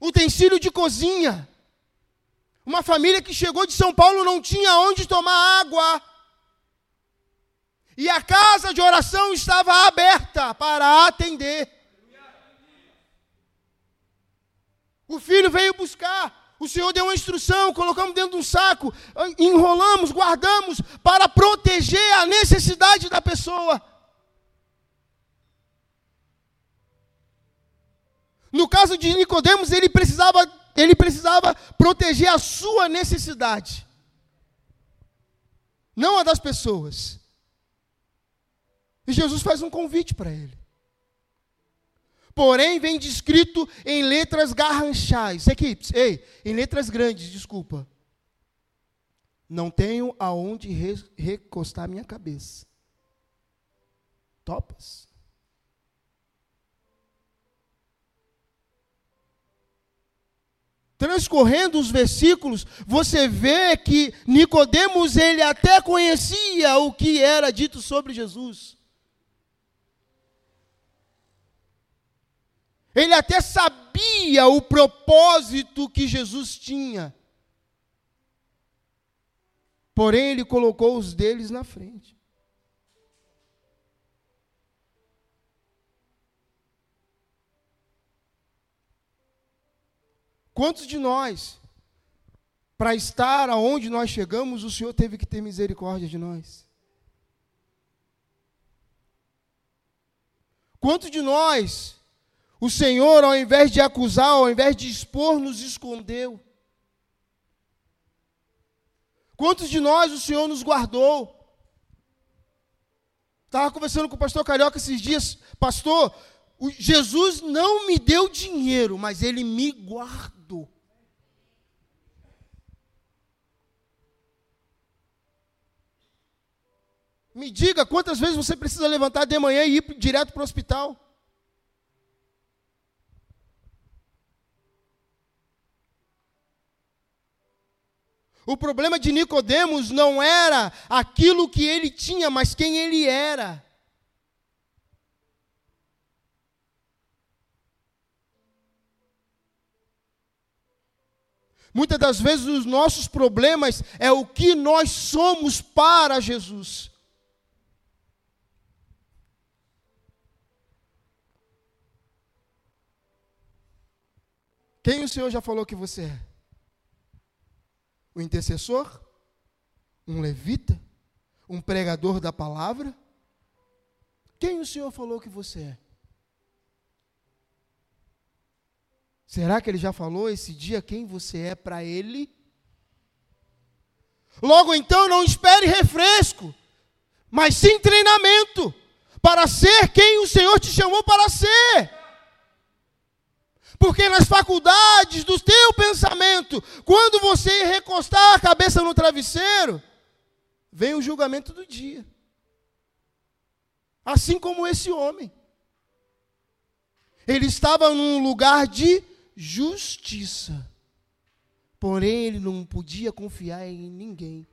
Utensílio 0.01 0.59
de 0.59 0.69
cozinha. 0.69 1.47
Uma 2.65 2.81
família 2.81 3.21
que 3.21 3.33
chegou 3.33 3.65
de 3.65 3.73
São 3.73 3.93
Paulo 3.93 4.23
não 4.23 4.41
tinha 4.41 4.79
onde 4.79 5.07
tomar 5.07 5.59
água. 5.59 6.01
E 7.97 8.09
a 8.09 8.21
casa 8.21 8.73
de 8.73 8.81
oração 8.81 9.33
estava 9.33 9.87
aberta 9.87 10.53
para 10.55 11.05
atender. 11.05 11.69
O 15.07 15.19
filho 15.19 15.51
veio 15.51 15.73
buscar. 15.73 16.55
O 16.59 16.67
Senhor 16.67 16.93
deu 16.93 17.05
uma 17.05 17.13
instrução, 17.13 17.73
colocamos 17.73 18.13
dentro 18.15 18.31
de 18.31 18.37
um 18.37 18.43
saco, 18.43 18.93
enrolamos, 19.37 20.11
guardamos 20.11 20.79
para 21.03 21.27
proteger 21.27 22.13
a 22.13 22.25
necessidade 22.25 23.09
da 23.09 23.21
pessoa. 23.21 23.81
No 28.49 28.69
caso 28.69 28.97
de 28.97 29.13
Nicodemos, 29.15 29.71
ele 29.71 29.89
precisava, 29.89 30.45
ele 30.75 30.95
precisava 30.95 31.53
proteger 31.77 32.29
a 32.29 32.39
sua 32.39 32.89
necessidade. 32.89 33.87
Não 35.95 36.17
a 36.17 36.23
das 36.23 36.39
pessoas. 36.39 37.19
E 39.05 39.13
Jesus 39.13 39.41
faz 39.41 39.61
um 39.61 39.69
convite 39.69 40.13
para 40.13 40.31
ele. 40.31 40.57
Porém, 42.33 42.79
vem 42.79 42.97
descrito 42.97 43.69
em 43.85 44.03
letras 44.03 44.53
garranchais. 44.53 45.47
Equipes, 45.47 45.91
ei, 45.93 46.25
em 46.43 46.55
letras 46.55 46.89
grandes, 46.89 47.31
desculpa. 47.31 47.87
Não 49.47 49.69
tenho 49.69 50.15
aonde 50.17 50.69
recostar 51.15 51.87
minha 51.87 52.03
cabeça. 52.03 52.65
Topas? 54.43 55.07
Transcorrendo 61.03 61.77
os 61.77 61.91
versículos, 61.91 62.65
você 62.87 63.27
vê 63.27 63.75
que 63.75 64.13
Nicodemos 64.25 65.17
ele 65.17 65.41
até 65.41 65.81
conhecia 65.81 66.77
o 66.77 66.93
que 66.93 67.21
era 67.21 67.51
dito 67.51 67.81
sobre 67.81 68.13
Jesus. 68.13 68.77
Ele 72.95 73.13
até 73.13 73.41
sabia 73.41 74.47
o 74.47 74.61
propósito 74.61 75.89
que 75.89 76.07
Jesus 76.07 76.57
tinha. 76.57 77.13
Porém, 79.93 80.31
ele 80.31 80.45
colocou 80.45 80.97
os 80.97 81.13
deles 81.13 81.49
na 81.49 81.65
frente. 81.65 82.17
Quantos 90.53 90.85
de 90.85 90.97
nós, 90.97 91.59
para 92.77 92.93
estar 92.93 93.49
aonde 93.49 93.89
nós 93.89 94.09
chegamos, 94.09 94.63
o 94.63 94.69
Senhor 94.69 94.93
teve 94.93 95.17
que 95.17 95.25
ter 95.25 95.41
misericórdia 95.41 96.07
de 96.07 96.17
nós? 96.17 96.65
Quantos 100.79 101.09
de 101.09 101.21
nós, 101.21 101.95
o 102.59 102.69
Senhor, 102.69 103.23
ao 103.23 103.35
invés 103.35 103.71
de 103.71 103.79
acusar, 103.79 104.29
ao 104.29 104.49
invés 104.49 104.75
de 104.75 104.89
expor, 104.89 105.39
nos 105.39 105.61
escondeu? 105.61 106.39
Quantos 109.35 109.69
de 109.69 109.79
nós 109.79 110.11
o 110.11 110.19
Senhor 110.19 110.47
nos 110.47 110.61
guardou? 110.61 111.39
Estava 113.45 113.71
conversando 113.71 114.09
com 114.09 114.15
o 114.15 114.19
pastor 114.19 114.43
Carioca 114.43 114.77
esses 114.77 114.99
dias, 114.99 115.37
pastor, 115.59 116.13
Jesus 116.77 117.41
não 117.41 117.87
me 117.87 117.99
deu 117.99 118.27
dinheiro, 118.29 118.97
mas 118.97 119.21
ele 119.21 119.43
me 119.43 119.71
guardou. 119.71 120.32
Me 127.33 127.49
diga 127.49 127.85
quantas 127.85 128.19
vezes 128.19 128.35
você 128.35 128.55
precisa 128.55 128.87
levantar 128.87 129.25
de 129.25 129.39
manhã 129.39 129.63
e 129.63 129.77
ir 129.77 129.95
direto 129.97 130.31
para 130.31 130.41
o 130.41 130.43
hospital. 130.43 130.99
O 138.45 138.57
problema 138.57 138.99
de 138.99 139.11
Nicodemos 139.11 139.89
não 139.89 140.21
era 140.21 140.71
aquilo 140.89 141.49
que 141.49 141.65
ele 141.65 141.89
tinha, 141.89 142.29
mas 142.29 142.53
quem 142.53 142.77
ele 142.77 143.07
era. 143.07 143.63
Muitas 151.73 151.97
das 151.97 152.21
vezes 152.21 152.45
os 152.45 152.65
nossos 152.65 153.07
problemas 153.07 153.81
é 153.97 154.11
o 154.11 154.25
que 154.25 154.53
nós 154.53 154.91
somos 154.91 155.59
para 155.59 156.19
Jesus. 156.19 156.92
Quem 164.83 165.01
o 165.01 165.07
Senhor 165.07 165.29
já 165.29 165.39
falou 165.39 165.65
que 165.65 165.75
você 165.75 166.03
é? 166.03 166.19
O 168.13 168.21
intercessor? 168.21 169.01
Um 170.05 170.19
levita? 170.19 170.77
Um 171.47 171.61
pregador 171.61 172.19
da 172.19 172.33
palavra? 172.33 172.93
Quem 174.37 174.59
o 174.59 174.65
Senhor 174.65 174.91
falou 174.91 175.21
que 175.21 175.29
você 175.29 175.59
é? 175.61 175.77
Será 179.25 179.61
que 179.61 179.69
ele 179.69 179.77
já 179.77 179.93
falou 179.93 180.29
esse 180.29 180.53
dia 180.53 180.81
quem 180.81 181.05
você 181.05 181.39
é 181.39 181.55
para 181.55 181.81
ele? 181.81 182.29
Logo 184.41 184.75
então, 184.75 185.07
não 185.07 185.23
espere 185.23 185.65
refresco, 185.65 186.53
mas 187.31 187.55
sim 187.55 187.79
treinamento 187.79 188.73
para 189.21 189.47
ser 189.47 189.87
quem 189.89 190.19
o 190.19 190.27
Senhor 190.27 190.59
te 190.59 190.67
chamou 190.67 191.03
para 191.03 191.29
ser. 191.29 192.02
Porque 193.83 194.07
nas 194.07 194.23
faculdades 194.23 195.25
do 195.25 195.37
teu 195.37 195.73
pensamento, 195.73 196.63
quando 196.85 197.19
você 197.19 197.65
recostar 197.65 198.33
a 198.33 198.39
cabeça 198.39 198.81
no 198.81 198.93
travesseiro, 198.93 199.83
vem 200.71 200.93
o 200.93 201.01
julgamento 201.01 201.51
do 201.51 201.67
dia. 201.67 202.05
Assim 204.05 204.39
como 204.39 204.65
esse 204.65 204.89
homem. 204.89 205.29
Ele 207.27 207.45
estava 207.45 207.93
num 207.93 208.23
lugar 208.23 208.67
de 208.67 209.03
justiça. 209.35 210.65
Porém, 211.77 212.27
ele 212.27 212.39
não 212.39 212.63
podia 212.63 213.11
confiar 213.11 213.67
em 213.67 213.89
ninguém. 213.91 214.47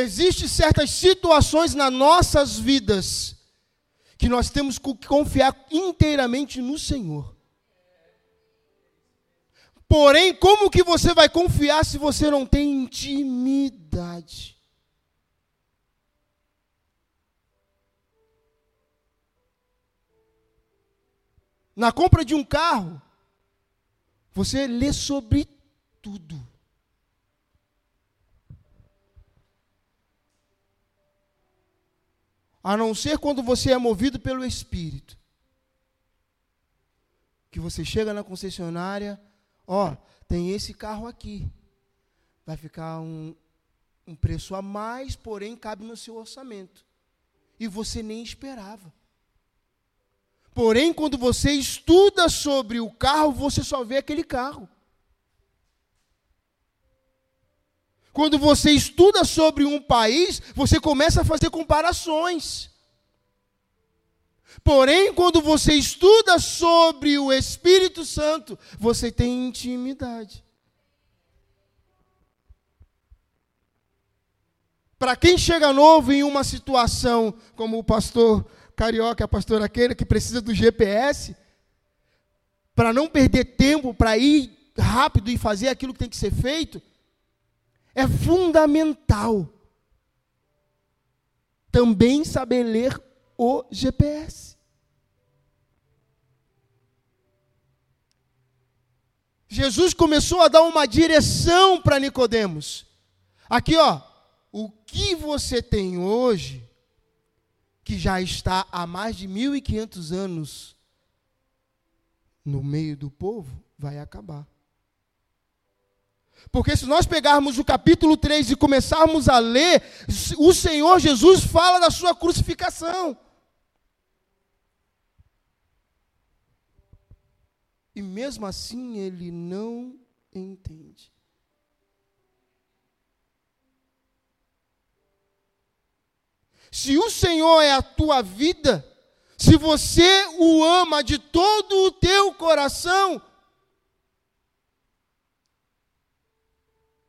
Existem 0.00 0.46
certas 0.46 0.90
situações 0.92 1.74
nas 1.74 1.92
nossas 1.92 2.56
vidas 2.56 3.34
que 4.16 4.28
nós 4.28 4.48
temos 4.48 4.78
que 4.78 4.94
confiar 5.08 5.52
inteiramente 5.72 6.60
no 6.60 6.78
Senhor. 6.78 7.34
Porém, 9.88 10.32
como 10.36 10.70
que 10.70 10.84
você 10.84 11.12
vai 11.12 11.28
confiar 11.28 11.84
se 11.84 11.98
você 11.98 12.30
não 12.30 12.46
tem 12.46 12.84
intimidade? 12.84 14.56
Na 21.74 21.90
compra 21.90 22.24
de 22.24 22.36
um 22.36 22.44
carro, 22.44 23.02
Você 24.32 24.68
lê 24.68 24.92
sobre 24.92 25.48
tudo. 26.00 26.47
A 32.62 32.76
não 32.76 32.94
ser 32.94 33.18
quando 33.18 33.42
você 33.42 33.72
é 33.72 33.78
movido 33.78 34.18
pelo 34.18 34.44
Espírito. 34.44 35.16
Que 37.50 37.60
você 37.60 37.84
chega 37.84 38.12
na 38.12 38.22
concessionária, 38.22 39.20
ó, 39.66 39.96
tem 40.26 40.50
esse 40.50 40.74
carro 40.74 41.06
aqui. 41.06 41.50
Vai 42.44 42.56
ficar 42.56 43.00
um, 43.00 43.34
um 44.06 44.14
preço 44.14 44.54
a 44.54 44.62
mais, 44.62 45.16
porém 45.16 45.56
cabe 45.56 45.84
no 45.84 45.96
seu 45.96 46.16
orçamento. 46.16 46.84
E 47.58 47.66
você 47.66 48.02
nem 48.02 48.22
esperava. 48.22 48.92
Porém, 50.54 50.92
quando 50.92 51.16
você 51.16 51.52
estuda 51.52 52.28
sobre 52.28 52.80
o 52.80 52.90
carro, 52.90 53.32
você 53.32 53.62
só 53.62 53.84
vê 53.84 53.98
aquele 53.98 54.24
carro. 54.24 54.68
Quando 58.18 58.36
você 58.36 58.72
estuda 58.72 59.24
sobre 59.24 59.64
um 59.64 59.80
país, 59.80 60.42
você 60.52 60.80
começa 60.80 61.20
a 61.20 61.24
fazer 61.24 61.50
comparações. 61.50 62.68
Porém, 64.64 65.14
quando 65.14 65.40
você 65.40 65.74
estuda 65.74 66.36
sobre 66.40 67.16
o 67.16 67.32
Espírito 67.32 68.04
Santo, 68.04 68.58
você 68.76 69.12
tem 69.12 69.46
intimidade. 69.46 70.44
Para 74.98 75.14
quem 75.14 75.38
chega 75.38 75.72
novo 75.72 76.12
em 76.12 76.24
uma 76.24 76.42
situação 76.42 77.32
como 77.54 77.78
o 77.78 77.84
pastor 77.84 78.44
carioca, 78.74 79.26
a 79.26 79.28
pastora 79.28 79.68
Keira, 79.68 79.94
que 79.94 80.04
precisa 80.04 80.40
do 80.40 80.52
GPS, 80.52 81.36
para 82.74 82.92
não 82.92 83.06
perder 83.06 83.44
tempo, 83.44 83.94
para 83.94 84.18
ir 84.18 84.72
rápido 84.76 85.30
e 85.30 85.38
fazer 85.38 85.68
aquilo 85.68 85.92
que 85.92 86.00
tem 86.00 86.08
que 86.08 86.16
ser 86.16 86.32
feito, 86.32 86.82
é 87.94 88.06
fundamental 88.06 89.48
também 91.70 92.24
saber 92.24 92.62
ler 92.64 93.00
o 93.36 93.64
GPS. 93.70 94.56
Jesus 99.48 99.94
começou 99.94 100.42
a 100.42 100.48
dar 100.48 100.62
uma 100.62 100.86
direção 100.86 101.80
para 101.80 101.98
Nicodemos. 101.98 102.86
Aqui, 103.48 103.76
ó, 103.76 104.02
o 104.52 104.70
que 104.70 105.14
você 105.14 105.62
tem 105.62 105.98
hoje, 105.98 106.68
que 107.82 107.98
já 107.98 108.20
está 108.20 108.66
há 108.70 108.86
mais 108.86 109.16
de 109.16 109.26
1500 109.26 110.12
anos 110.12 110.76
no 112.44 112.62
meio 112.62 112.96
do 112.96 113.10
povo, 113.10 113.62
vai 113.78 113.98
acabar. 113.98 114.46
Porque 116.50 116.76
se 116.76 116.86
nós 116.86 117.06
pegarmos 117.06 117.58
o 117.58 117.64
capítulo 117.64 118.16
3 118.16 118.50
e 118.50 118.56
começarmos 118.56 119.28
a 119.28 119.38
ler, 119.38 119.82
o 120.38 120.52
Senhor 120.54 120.98
Jesus 120.98 121.44
fala 121.44 121.78
da 121.78 121.90
sua 121.90 122.14
crucificação. 122.14 123.16
E 127.94 128.00
mesmo 128.00 128.46
assim 128.46 128.98
ele 128.98 129.30
não 129.30 129.98
entende. 130.32 131.12
Se 136.70 136.96
o 136.96 137.10
Senhor 137.10 137.60
é 137.60 137.72
a 137.72 137.82
tua 137.82 138.22
vida, 138.22 138.86
se 139.36 139.56
você 139.56 140.26
o 140.38 140.62
ama 140.62 141.02
de 141.02 141.18
todo 141.18 141.86
o 141.86 141.90
teu 141.90 142.32
coração, 142.34 143.20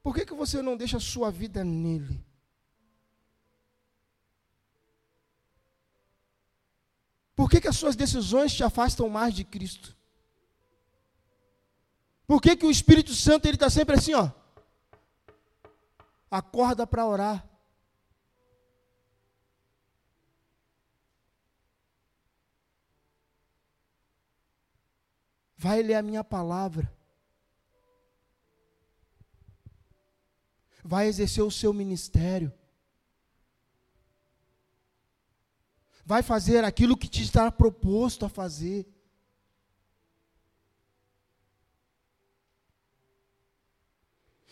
Por 0.02 0.16
que, 0.16 0.26
que 0.26 0.34
você 0.34 0.62
não 0.62 0.78
deixa 0.78 0.98
a 0.98 1.02
sua 1.02 1.30
vida 1.30 1.64
nele? 1.64 2.26
Por 7.36 7.50
que, 7.50 7.62
que 7.62 7.68
as 7.68 7.78
suas 7.78 7.96
decisões 7.96 8.54
te 8.54 8.64
afastam 8.64 9.08
mais 9.08 9.34
de 9.34 9.44
Cristo? 9.46 9.96
Por 12.28 12.42
que, 12.42 12.56
que 12.56 12.66
o 12.66 12.72
Espírito 12.72 13.14
Santo 13.14 13.46
ele 13.46 13.56
está 13.56 13.70
sempre 13.70 13.96
assim, 13.96 14.14
ó? 14.14 14.30
Acorda 16.30 16.86
para 16.86 17.06
orar. 17.06 17.48
Vai 25.58 25.82
ler 25.82 25.96
a 25.96 26.02
minha 26.02 26.24
palavra. 26.24 26.90
Vai 30.84 31.08
exercer 31.08 31.44
o 31.44 31.52
seu 31.52 31.74
ministério, 31.74 32.52
vai 36.06 36.24
fazer 36.24 36.64
aquilo 36.64 36.98
que 36.98 37.08
te 37.08 37.22
está 37.22 37.52
proposto 37.52 38.26
a 38.26 38.30
fazer. 38.30 38.88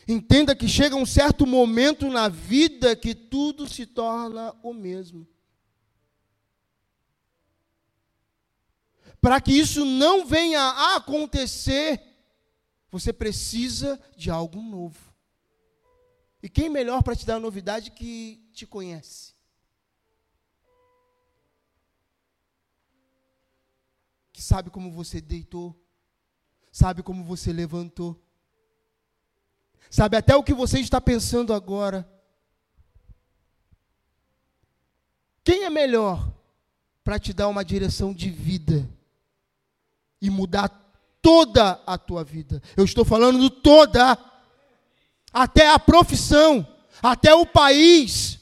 Entenda 0.07 0.55
que 0.55 0.67
chega 0.67 0.95
um 0.95 1.05
certo 1.05 1.45
momento 1.45 2.09
na 2.09 2.29
vida 2.29 2.95
que 2.95 3.13
tudo 3.13 3.67
se 3.67 3.85
torna 3.85 4.55
o 4.63 4.73
mesmo. 4.73 5.27
Para 9.19 9.41
que 9.41 9.51
isso 9.51 9.83
não 9.83 10.25
venha 10.25 10.61
a 10.61 10.95
acontecer, 10.95 12.01
você 12.89 13.11
precisa 13.11 13.99
de 14.15 14.29
algo 14.29 14.61
novo. 14.61 15.06
E 16.41 16.47
quem 16.47 16.69
melhor 16.69 17.01
para 17.01 17.15
te 17.15 17.25
dar 17.25 17.35
a 17.35 17.39
novidade 17.39 17.91
que 17.91 18.47
te 18.53 18.65
conhece? 18.65 19.33
Que 24.31 24.41
sabe 24.41 24.69
como 24.69 24.91
você 24.91 25.19
deitou, 25.19 25.75
sabe 26.71 27.01
como 27.01 27.23
você 27.23 27.51
levantou, 27.51 28.21
sabe 29.89 30.15
até 30.15 30.35
o 30.35 30.43
que 30.43 30.53
você 30.53 30.79
está 30.79 31.01
pensando 31.01 31.53
agora. 31.53 32.07
Quem 35.43 35.63
é 35.63 35.69
melhor 35.69 36.31
para 37.03 37.17
te 37.17 37.33
dar 37.33 37.47
uma 37.47 37.65
direção 37.65 38.13
de 38.13 38.29
vida 38.29 38.87
e 40.21 40.29
mudar 40.29 40.69
toda 41.19 41.81
a 41.87 41.97
tua 41.97 42.23
vida? 42.23 42.61
Eu 42.75 42.85
estou 42.85 43.03
falando 43.03 43.49
toda 43.49 44.15
até 45.31 45.69
a 45.69 45.79
profissão, 45.79 46.67
até 47.01 47.33
o 47.33 47.45
país. 47.45 48.39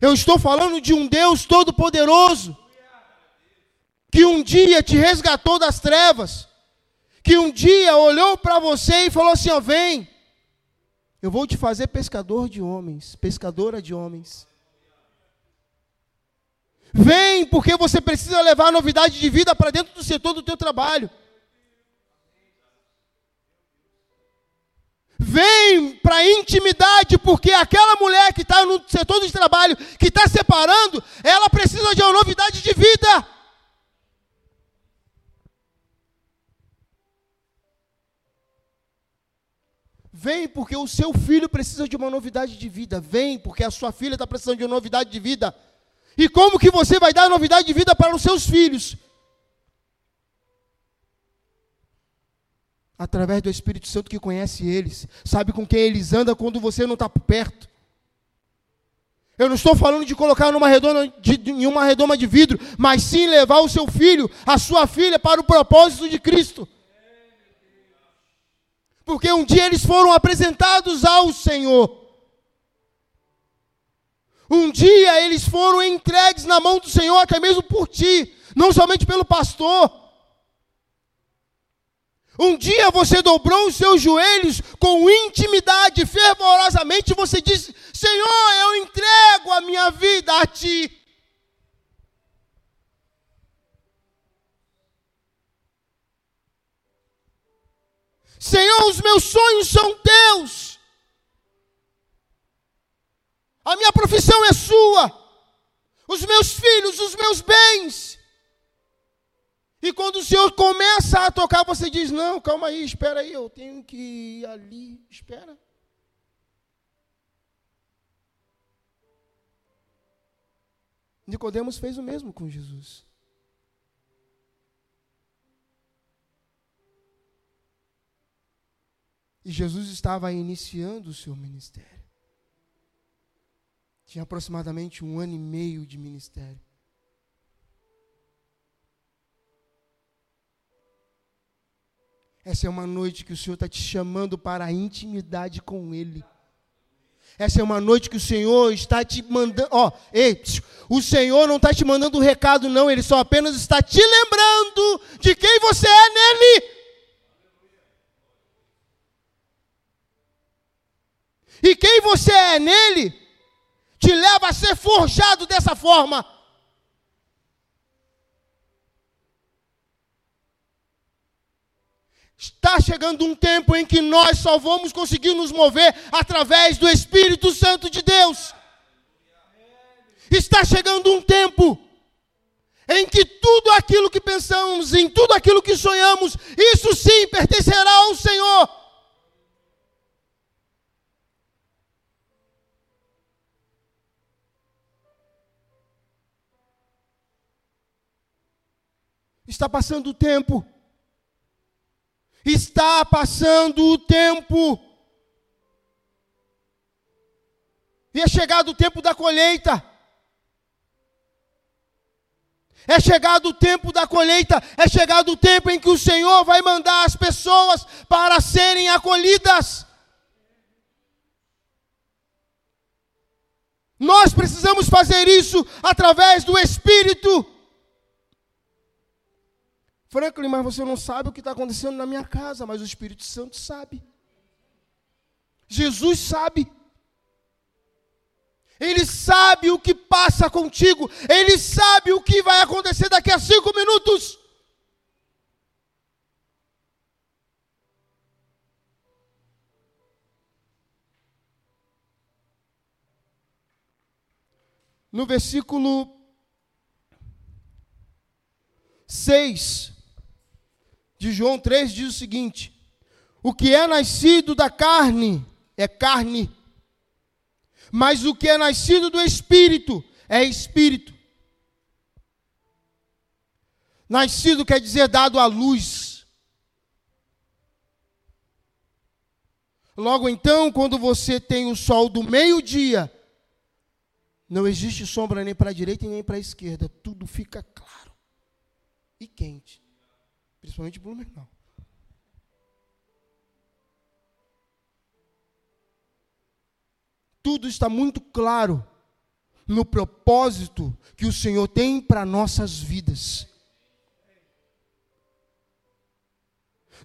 Eu 0.00 0.12
estou 0.12 0.38
falando 0.38 0.80
de 0.80 0.92
um 0.92 1.06
Deus 1.06 1.44
todo-poderoso, 1.44 2.56
que 4.10 4.24
um 4.24 4.42
dia 4.42 4.82
te 4.82 4.96
resgatou 4.96 5.58
das 5.58 5.80
trevas, 5.80 6.48
que 7.22 7.36
um 7.36 7.50
dia 7.50 7.96
olhou 7.96 8.36
para 8.36 8.58
você 8.58 9.06
e 9.06 9.10
falou 9.10 9.32
assim: 9.32 9.50
ó, 9.50 9.60
vem, 9.60 10.08
eu 11.20 11.30
vou 11.30 11.46
te 11.46 11.56
fazer 11.56 11.88
pescador 11.88 12.48
de 12.48 12.62
homens, 12.62 13.16
pescadora 13.16 13.80
de 13.80 13.92
homens. 13.92 14.46
Vem, 16.92 17.44
porque 17.46 17.76
você 17.76 18.00
precisa 18.00 18.40
levar 18.40 18.68
a 18.68 18.72
novidade 18.72 19.18
de 19.18 19.28
vida 19.28 19.54
para 19.54 19.70
dentro 19.70 19.94
do 19.94 20.02
setor 20.02 20.32
do 20.32 20.42
teu 20.42 20.56
trabalho. 20.56 21.10
Vem 25.28 25.96
para 25.96 26.14
a 26.14 26.30
intimidade, 26.30 27.18
porque 27.18 27.50
aquela 27.50 27.96
mulher 27.96 28.32
que 28.32 28.42
está 28.42 28.64
no 28.64 28.80
setor 28.86 29.20
de 29.20 29.32
trabalho, 29.32 29.76
que 29.98 30.06
está 30.06 30.28
separando, 30.28 31.02
ela 31.24 31.50
precisa 31.50 31.96
de 31.96 32.00
uma 32.00 32.12
novidade 32.12 32.62
de 32.62 32.72
vida. 32.72 33.26
Vem 40.12 40.46
porque 40.46 40.76
o 40.76 40.86
seu 40.86 41.12
filho 41.12 41.48
precisa 41.48 41.88
de 41.88 41.96
uma 41.96 42.08
novidade 42.08 42.56
de 42.56 42.68
vida. 42.68 43.00
Vem 43.00 43.36
porque 43.36 43.64
a 43.64 43.70
sua 43.70 43.90
filha 43.90 44.14
está 44.14 44.28
precisando 44.28 44.58
de 44.58 44.64
uma 44.64 44.76
novidade 44.76 45.10
de 45.10 45.18
vida. 45.18 45.52
E 46.16 46.28
como 46.28 46.56
que 46.56 46.70
você 46.70 47.00
vai 47.00 47.12
dar 47.12 47.28
novidade 47.28 47.66
de 47.66 47.72
vida 47.72 47.96
para 47.96 48.14
os 48.14 48.22
seus 48.22 48.48
filhos? 48.48 48.96
Através 52.98 53.42
do 53.42 53.50
Espírito 53.50 53.88
Santo 53.88 54.10
que 54.10 54.18
conhece 54.18 54.66
eles, 54.66 55.06
sabe 55.24 55.52
com 55.52 55.66
quem 55.66 55.80
eles 55.80 56.12
andam 56.12 56.34
quando 56.34 56.58
você 56.58 56.86
não 56.86 56.94
está 56.94 57.08
perto. 57.08 57.68
Eu 59.38 59.48
não 59.48 59.54
estou 59.54 59.76
falando 59.76 60.06
de 60.06 60.14
colocar 60.14 60.50
numa 60.50 60.66
redoma 60.66 61.12
de, 61.20 61.50
em 61.50 61.66
uma 61.66 61.84
redoma 61.84 62.16
de 62.16 62.26
vidro, 62.26 62.58
mas 62.78 63.02
sim 63.02 63.26
levar 63.26 63.60
o 63.60 63.68
seu 63.68 63.86
filho, 63.86 64.30
a 64.46 64.56
sua 64.56 64.86
filha, 64.86 65.18
para 65.18 65.40
o 65.40 65.44
propósito 65.44 66.08
de 66.08 66.18
Cristo. 66.18 66.66
Porque 69.04 69.30
um 69.30 69.44
dia 69.44 69.66
eles 69.66 69.84
foram 69.84 70.10
apresentados 70.10 71.04
ao 71.04 71.32
Senhor. 71.34 72.06
Um 74.48 74.70
dia 74.70 75.22
eles 75.26 75.46
foram 75.46 75.82
entregues 75.82 76.44
na 76.44 76.58
mão 76.58 76.78
do 76.78 76.88
Senhor, 76.88 77.18
até 77.18 77.38
mesmo 77.38 77.62
por 77.62 77.86
ti, 77.88 78.32
não 78.54 78.72
somente 78.72 79.04
pelo 79.04 79.24
pastor. 79.24 80.05
Um 82.38 82.56
dia 82.56 82.90
você 82.90 83.22
dobrou 83.22 83.66
os 83.66 83.76
seus 83.76 84.00
joelhos 84.00 84.60
com 84.78 85.08
intimidade, 85.08 86.04
fervorosamente, 86.04 87.14
você 87.14 87.40
disse: 87.40 87.74
Senhor, 87.94 88.52
eu 88.60 88.76
entrego 88.76 89.52
a 89.52 89.60
minha 89.62 89.90
vida 89.90 90.38
a 90.40 90.46
Ti. 90.46 90.92
Senhor, 98.38 98.88
os 98.90 99.00
meus 99.00 99.24
sonhos 99.24 99.68
são 99.68 99.98
teus. 99.98 100.78
A 103.64 103.74
minha 103.74 103.92
profissão 103.92 104.44
é 104.44 104.52
sua. 104.52 105.26
Os 106.06 106.20
meus 106.24 106.52
filhos, 106.52 107.00
os 107.00 107.16
meus 107.16 107.40
bens. 107.40 108.15
E 109.80 109.92
quando 109.92 110.16
o 110.16 110.24
Senhor 110.24 110.52
começa 110.52 111.26
a 111.26 111.30
tocar, 111.30 111.64
você 111.64 111.90
diz: 111.90 112.10
Não, 112.10 112.40
calma 112.40 112.68
aí, 112.68 112.84
espera 112.84 113.20
aí, 113.20 113.32
eu 113.32 113.48
tenho 113.48 113.84
que 113.84 113.96
ir 113.96 114.46
ali. 114.46 115.04
Espera. 115.10 115.58
Nicodemos 121.26 121.76
fez 121.76 121.98
o 121.98 122.02
mesmo 122.02 122.32
com 122.32 122.48
Jesus. 122.48 123.04
E 129.44 129.50
Jesus 129.52 129.88
estava 129.90 130.32
iniciando 130.32 131.10
o 131.10 131.14
seu 131.14 131.36
ministério. 131.36 132.04
Tinha 134.04 134.22
aproximadamente 134.22 135.04
um 135.04 135.20
ano 135.20 135.34
e 135.34 135.38
meio 135.38 135.86
de 135.86 135.98
ministério. 135.98 136.65
Essa 142.46 142.68
é 142.68 142.70
uma 142.70 142.86
noite 142.86 143.24
que 143.24 143.32
o 143.32 143.36
Senhor 143.36 143.54
está 143.54 143.68
te 143.68 143.82
chamando 143.82 144.38
para 144.38 144.66
a 144.66 144.70
intimidade 144.70 145.60
com 145.60 145.92
Ele. 145.92 146.24
Essa 147.36 147.60
é 147.60 147.64
uma 147.64 147.80
noite 147.80 148.08
que 148.08 148.18
o 148.18 148.20
Senhor 148.20 148.72
está 148.72 149.04
te 149.04 149.20
mandando. 149.20 149.68
Ó, 149.72 149.90
ei, 150.12 150.40
o 150.88 151.02
Senhor 151.02 151.48
não 151.48 151.56
está 151.56 151.74
te 151.74 151.84
mandando 151.84 152.18
um 152.18 152.20
recado, 152.20 152.68
não. 152.68 152.88
Ele 152.88 153.02
só 153.02 153.18
apenas 153.18 153.56
está 153.56 153.82
te 153.82 154.00
lembrando 154.00 155.00
de 155.18 155.34
quem 155.34 155.58
você 155.58 155.88
é 155.88 156.08
nele. 156.08 156.70
E 161.64 161.74
quem 161.74 162.00
você 162.00 162.30
é 162.30 162.58
nele 162.60 163.12
te 163.98 164.12
leva 164.12 164.50
a 164.50 164.52
ser 164.52 164.76
forjado 164.76 165.48
dessa 165.48 165.74
forma. 165.74 166.24
Está 172.38 172.78
chegando 172.80 173.24
um 173.24 173.34
tempo 173.34 173.74
em 173.74 173.86
que 173.86 174.02
nós 174.02 174.38
só 174.38 174.58
vamos 174.58 174.92
conseguir 174.92 175.34
nos 175.34 175.50
mover 175.50 175.94
através 176.12 176.76
do 176.76 176.88
Espírito 176.88 177.50
Santo 177.52 177.88
de 177.88 178.02
Deus. 178.02 178.54
Está 180.30 180.64
chegando 180.64 181.10
um 181.12 181.22
tempo 181.22 181.78
em 182.88 183.06
que 183.06 183.24
tudo 183.24 183.70
aquilo 183.72 184.10
que 184.10 184.20
pensamos, 184.20 184.92
em 184.92 185.08
tudo 185.08 185.32
aquilo 185.32 185.62
que 185.62 185.76
sonhamos, 185.76 186.36
isso 186.58 186.94
sim 186.94 187.26
pertencerá 187.28 187.90
ao 187.90 188.14
Senhor. 188.14 188.68
Está 199.46 199.68
passando 199.68 200.10
o 200.10 200.14
tempo. 200.14 200.66
Está 202.46 203.04
passando 203.04 203.84
o 203.84 203.98
tempo. 203.98 204.80
E 208.14 208.20
é 208.20 208.28
chegado 208.28 208.68
o 208.68 208.74
tempo 208.74 209.02
da 209.02 209.14
colheita. 209.14 209.84
É 212.86 213.00
chegado 213.00 213.48
o 213.48 213.52
tempo 213.52 213.92
da 213.92 214.06
colheita, 214.06 214.62
é 214.76 214.88
chegado 214.88 215.32
o 215.32 215.36
tempo 215.36 215.68
em 215.68 215.80
que 215.80 215.88
o 215.88 215.98
Senhor 215.98 216.44
vai 216.44 216.62
mandar 216.62 217.04
as 217.04 217.16
pessoas 217.16 217.84
para 218.08 218.40
serem 218.40 218.88
acolhidas. 218.90 219.84
Nós 223.98 224.32
precisamos 224.32 224.88
fazer 224.88 225.26
isso 225.26 225.66
através 225.82 226.44
do 226.44 226.56
Espírito. 226.56 227.55
Franklin, 230.08 230.48
mas 230.48 230.64
você 230.64 230.84
não 230.84 230.96
sabe 230.96 231.28
o 231.28 231.32
que 231.32 231.40
está 231.40 231.52
acontecendo 231.52 231.96
na 231.96 232.06
minha 232.06 232.24
casa, 232.24 232.64
mas 232.64 232.80
o 232.80 232.84
Espírito 232.84 233.24
Santo 233.24 233.56
sabe. 233.56 234.02
Jesus 235.68 236.20
sabe. 236.20 236.70
Ele 238.78 239.04
sabe 239.04 239.70
o 239.70 239.78
que 239.78 239.94
passa 239.94 240.48
contigo. 240.50 241.10
Ele 241.28 241.58
sabe 241.58 242.12
o 242.12 242.22
que 242.22 242.42
vai 242.42 242.60
acontecer 242.60 243.08
daqui 243.08 243.32
a 243.32 243.38
cinco 243.38 243.74
minutos. 243.74 244.38
No 255.10 255.24
versículo 255.24 256.14
6, 259.06 259.95
de 261.18 261.32
João 261.32 261.58
3 261.58 261.92
diz 261.92 262.08
o 262.08 262.18
seguinte: 262.18 262.72
O 263.42 263.54
que 263.54 263.74
é 263.74 263.86
nascido 263.86 264.54
da 264.54 264.70
carne 264.70 265.44
é 265.76 265.88
carne, 265.88 266.50
mas 267.90 268.24
o 268.24 268.34
que 268.34 268.48
é 268.48 268.58
nascido 268.58 269.10
do 269.10 269.20
espírito 269.20 270.04
é 270.28 270.42
espírito. 270.44 271.14
Nascido 274.08 274.64
quer 274.64 274.80
dizer 274.80 275.08
dado 275.08 275.38
à 275.38 275.46
luz. 275.46 276.24
Logo 279.96 280.28
então, 280.28 280.70
quando 280.70 280.98
você 280.98 281.40
tem 281.40 281.70
o 281.70 281.74
sol 281.74 282.08
do 282.08 282.22
meio-dia, 282.22 283.10
não 284.48 284.68
existe 284.68 285.06
sombra 285.06 285.42
nem 285.42 285.54
para 285.54 285.70
a 285.70 285.72
direita 285.72 286.06
nem 286.06 286.22
para 286.22 286.36
a 286.36 286.38
esquerda, 286.38 286.88
tudo 287.02 287.26
fica 287.26 287.62
claro 287.62 288.12
e 289.18 289.26
quente 289.26 289.85
principalmente 290.66 290.98
Blumenau. 290.98 291.48
Tudo 297.40 297.68
está 297.68 297.88
muito 297.88 298.20
claro 298.20 298.84
no 299.64 299.84
propósito 299.84 300.96
que 301.16 301.24
o 301.24 301.32
Senhor 301.32 301.68
tem 301.68 302.00
para 302.00 302.26
nossas 302.26 302.80
vidas. 302.80 303.46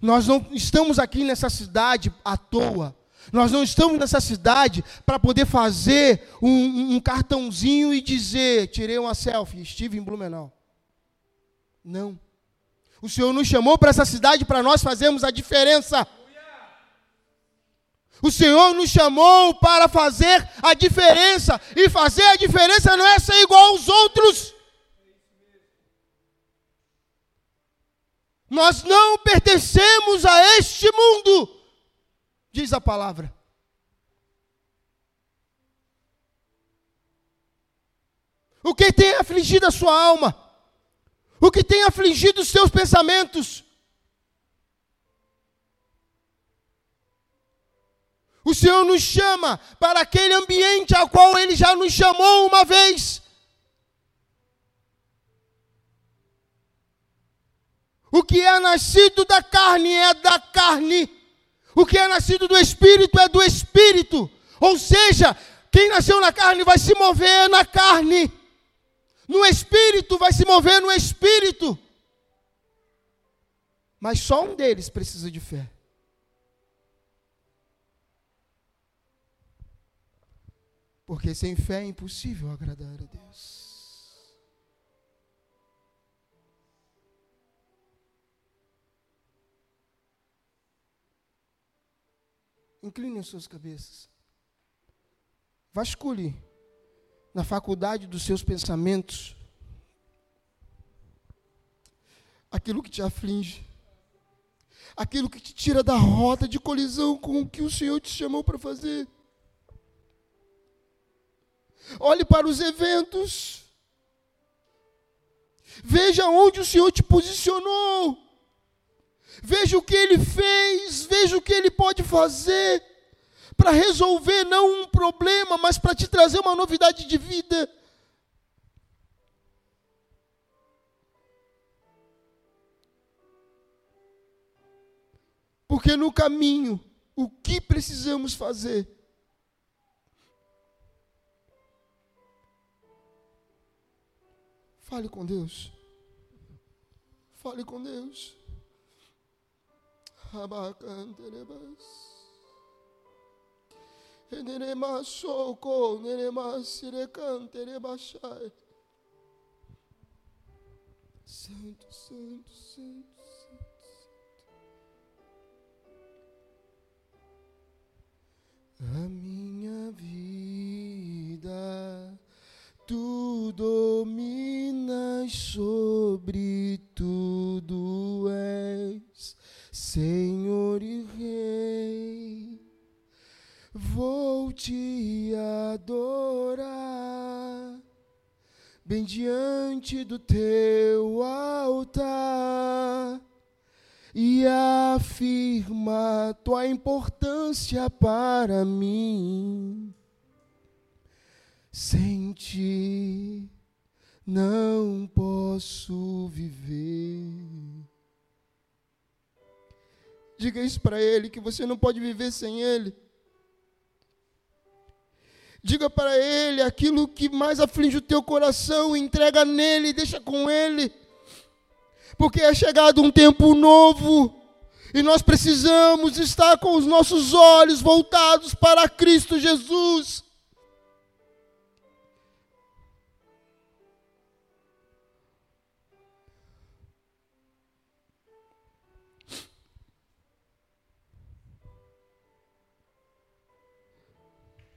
Nós 0.00 0.26
não 0.26 0.44
estamos 0.50 0.98
aqui 0.98 1.22
nessa 1.22 1.48
cidade 1.48 2.12
à 2.24 2.36
toa. 2.36 2.96
Nós 3.32 3.52
não 3.52 3.62
estamos 3.62 3.96
nessa 3.96 4.20
cidade 4.20 4.84
para 5.06 5.20
poder 5.20 5.46
fazer 5.46 6.28
um, 6.42 6.96
um, 6.96 7.00
cartãozinho 7.00 7.94
e 7.94 8.00
dizer: 8.00 8.66
tirei 8.72 8.98
uma 8.98 9.14
selfie, 9.14 9.62
estive 9.62 9.96
em 9.96 10.02
Blumenau. 10.02 10.52
Não. 11.84 12.18
O 13.02 13.08
Senhor 13.08 13.32
nos 13.32 13.48
chamou 13.48 13.76
para 13.76 13.90
essa 13.90 14.04
cidade 14.04 14.44
para 14.44 14.62
nós 14.62 14.80
fazermos 14.80 15.24
a 15.24 15.30
diferença. 15.32 16.06
O 18.22 18.30
Senhor 18.30 18.72
nos 18.74 18.88
chamou 18.88 19.56
para 19.56 19.88
fazer 19.88 20.48
a 20.62 20.72
diferença. 20.72 21.60
E 21.74 21.90
fazer 21.90 22.22
a 22.22 22.36
diferença 22.36 22.96
não 22.96 23.04
é 23.04 23.18
ser 23.18 23.34
igual 23.42 23.70
aos 23.70 23.88
outros. 23.88 24.54
Nós 28.48 28.84
não 28.84 29.18
pertencemos 29.18 30.24
a 30.24 30.58
este 30.58 30.88
mundo, 30.92 31.60
diz 32.52 32.72
a 32.72 32.80
palavra. 32.80 33.34
O 38.62 38.74
que 38.76 38.92
tem 38.92 39.16
afligido 39.16 39.66
a 39.66 39.72
sua 39.72 39.98
alma? 40.00 40.41
O 41.42 41.50
que 41.50 41.64
tem 41.64 41.82
afligido 41.82 42.40
os 42.40 42.48
seus 42.48 42.70
pensamentos. 42.70 43.64
O 48.44 48.54
Senhor 48.54 48.84
nos 48.84 49.02
chama 49.02 49.58
para 49.80 50.02
aquele 50.02 50.34
ambiente 50.34 50.94
ao 50.94 51.08
qual 51.08 51.36
Ele 51.36 51.56
já 51.56 51.74
nos 51.74 51.92
chamou 51.92 52.46
uma 52.46 52.64
vez. 52.64 53.20
O 58.12 58.22
que 58.22 58.40
é 58.40 58.60
nascido 58.60 59.24
da 59.24 59.42
carne 59.42 59.92
é 59.92 60.14
da 60.14 60.38
carne. 60.38 61.10
O 61.74 61.84
que 61.84 61.98
é 61.98 62.06
nascido 62.06 62.46
do 62.46 62.56
espírito 62.56 63.18
é 63.18 63.28
do 63.28 63.42
espírito. 63.42 64.30
Ou 64.60 64.78
seja, 64.78 65.36
quem 65.72 65.88
nasceu 65.88 66.20
na 66.20 66.32
carne 66.32 66.62
vai 66.62 66.78
se 66.78 66.94
mover 66.94 67.48
na 67.48 67.64
carne 67.64 68.30
no 69.32 69.44
espírito, 69.46 69.61
vai 70.18 70.32
se 70.32 70.44
mover 70.44 70.80
no 70.80 70.90
espírito. 70.90 71.78
Mas 73.98 74.20
só 74.20 74.44
um 74.44 74.56
deles 74.56 74.88
precisa 74.88 75.30
de 75.30 75.40
fé. 75.40 75.70
Porque 81.06 81.34
sem 81.34 81.54
fé 81.54 81.82
é 81.82 81.86
impossível 81.86 82.50
agradar 82.50 82.94
a 82.94 83.04
Deus. 83.04 83.72
Incline 92.82 93.18
as 93.18 93.28
suas 93.28 93.46
cabeças. 93.46 94.08
Vasculhe 95.72 96.34
na 97.32 97.44
faculdade 97.44 98.06
dos 98.06 98.22
seus 98.22 98.42
pensamentos 98.42 99.36
aquilo 102.52 102.82
que 102.82 102.90
te 102.90 103.00
aflige, 103.00 103.66
aquilo 104.94 105.30
que 105.30 105.40
te 105.40 105.54
tira 105.54 105.82
da 105.82 105.96
rota 105.96 106.46
de 106.46 106.60
colisão 106.60 107.16
com 107.16 107.40
o 107.40 107.48
que 107.48 107.62
o 107.62 107.70
Senhor 107.70 107.98
te 107.98 108.10
chamou 108.10 108.44
para 108.44 108.58
fazer. 108.58 109.08
Olhe 111.98 112.24
para 112.24 112.46
os 112.46 112.60
eventos. 112.60 113.62
Veja 115.82 116.28
onde 116.28 116.60
o 116.60 116.64
Senhor 116.64 116.92
te 116.92 117.02
posicionou. 117.02 118.18
Veja 119.42 119.78
o 119.78 119.82
que 119.82 119.94
ele 119.94 120.18
fez, 120.18 121.04
veja 121.04 121.36
o 121.36 121.42
que 121.42 121.54
ele 121.54 121.70
pode 121.70 122.02
fazer 122.02 122.84
para 123.56 123.70
resolver 123.70 124.44
não 124.44 124.82
um 124.82 124.88
problema, 124.88 125.56
mas 125.56 125.78
para 125.78 125.94
te 125.94 126.06
trazer 126.06 126.38
uma 126.38 126.54
novidade 126.54 127.06
de 127.06 127.16
vida. 127.16 127.68
Porque 135.82 135.96
no 135.96 136.12
caminho, 136.12 136.78
o 137.16 137.28
que 137.28 137.60
precisamos 137.60 138.34
fazer? 138.34 138.88
Fale 144.78 145.08
com 145.08 145.26
Deus. 145.26 145.72
Fale 147.34 147.64
com 147.64 147.82
Deus. 147.82 148.36
Abacanterebas. 150.32 151.82
Enerema 154.30 155.02
soko, 155.02 155.98
nerema 155.98 156.62
sirecanterebachai. 156.62 158.52
Santo, 161.24 161.92
santo, 161.92 162.52
santo. 162.52 163.21
A 168.82 169.08
minha 169.08 169.92
vida, 169.92 171.50
tu 172.86 173.52
dominas 173.52 175.32
sobre 175.32 176.78
tudo 176.94 178.28
és, 178.28 179.36
Senhor 179.70 180.82
e 180.82 181.04
Rei. 181.16 182.60
Vou 183.72 184.52
te 184.52 185.32
adorar, 185.72 186.60
bem 188.84 189.04
diante 189.04 190.02
do 190.02 190.18
teu 190.18 191.22
altar 191.22 193.20
e 194.14 194.44
afirma 194.94 196.36
tua 196.44 196.66
importância 196.66 197.88
para 197.88 198.64
mim. 198.64 199.94
Sem 201.70 202.32
ti 202.34 203.48
não 204.26 205.10
posso 205.14 206.28
viver. 206.28 207.32
Diga 210.38 210.60
isso 210.60 210.80
para 210.80 211.00
ele, 211.00 211.30
que 211.30 211.40
você 211.40 211.64
não 211.64 211.78
pode 211.78 211.98
viver 211.98 212.30
sem 212.30 212.60
ele. 212.60 212.94
Diga 215.62 215.88
para 215.88 216.18
ele 216.18 216.60
aquilo 216.60 217.06
que 217.06 217.28
mais 217.28 217.60
aflige 217.60 217.96
o 217.96 218.02
teu 218.02 218.22
coração, 218.22 218.96
entrega 218.96 219.44
nele, 219.44 219.92
deixa 219.92 220.20
com 220.20 220.50
ele 220.50 220.92
porque 222.16 222.40
é 222.40 222.54
chegado 222.54 223.02
um 223.02 223.10
tempo 223.10 223.54
novo 223.54 224.42
e 224.94 225.02
nós 225.02 225.22
precisamos 225.22 226.18
estar 226.18 226.58
com 226.58 226.76
os 226.76 226.84
nossos 226.84 227.32
olhos 227.32 227.80
voltados 227.80 228.54
para 228.54 228.88
Cristo 228.88 229.38
Jesus. 229.38 230.22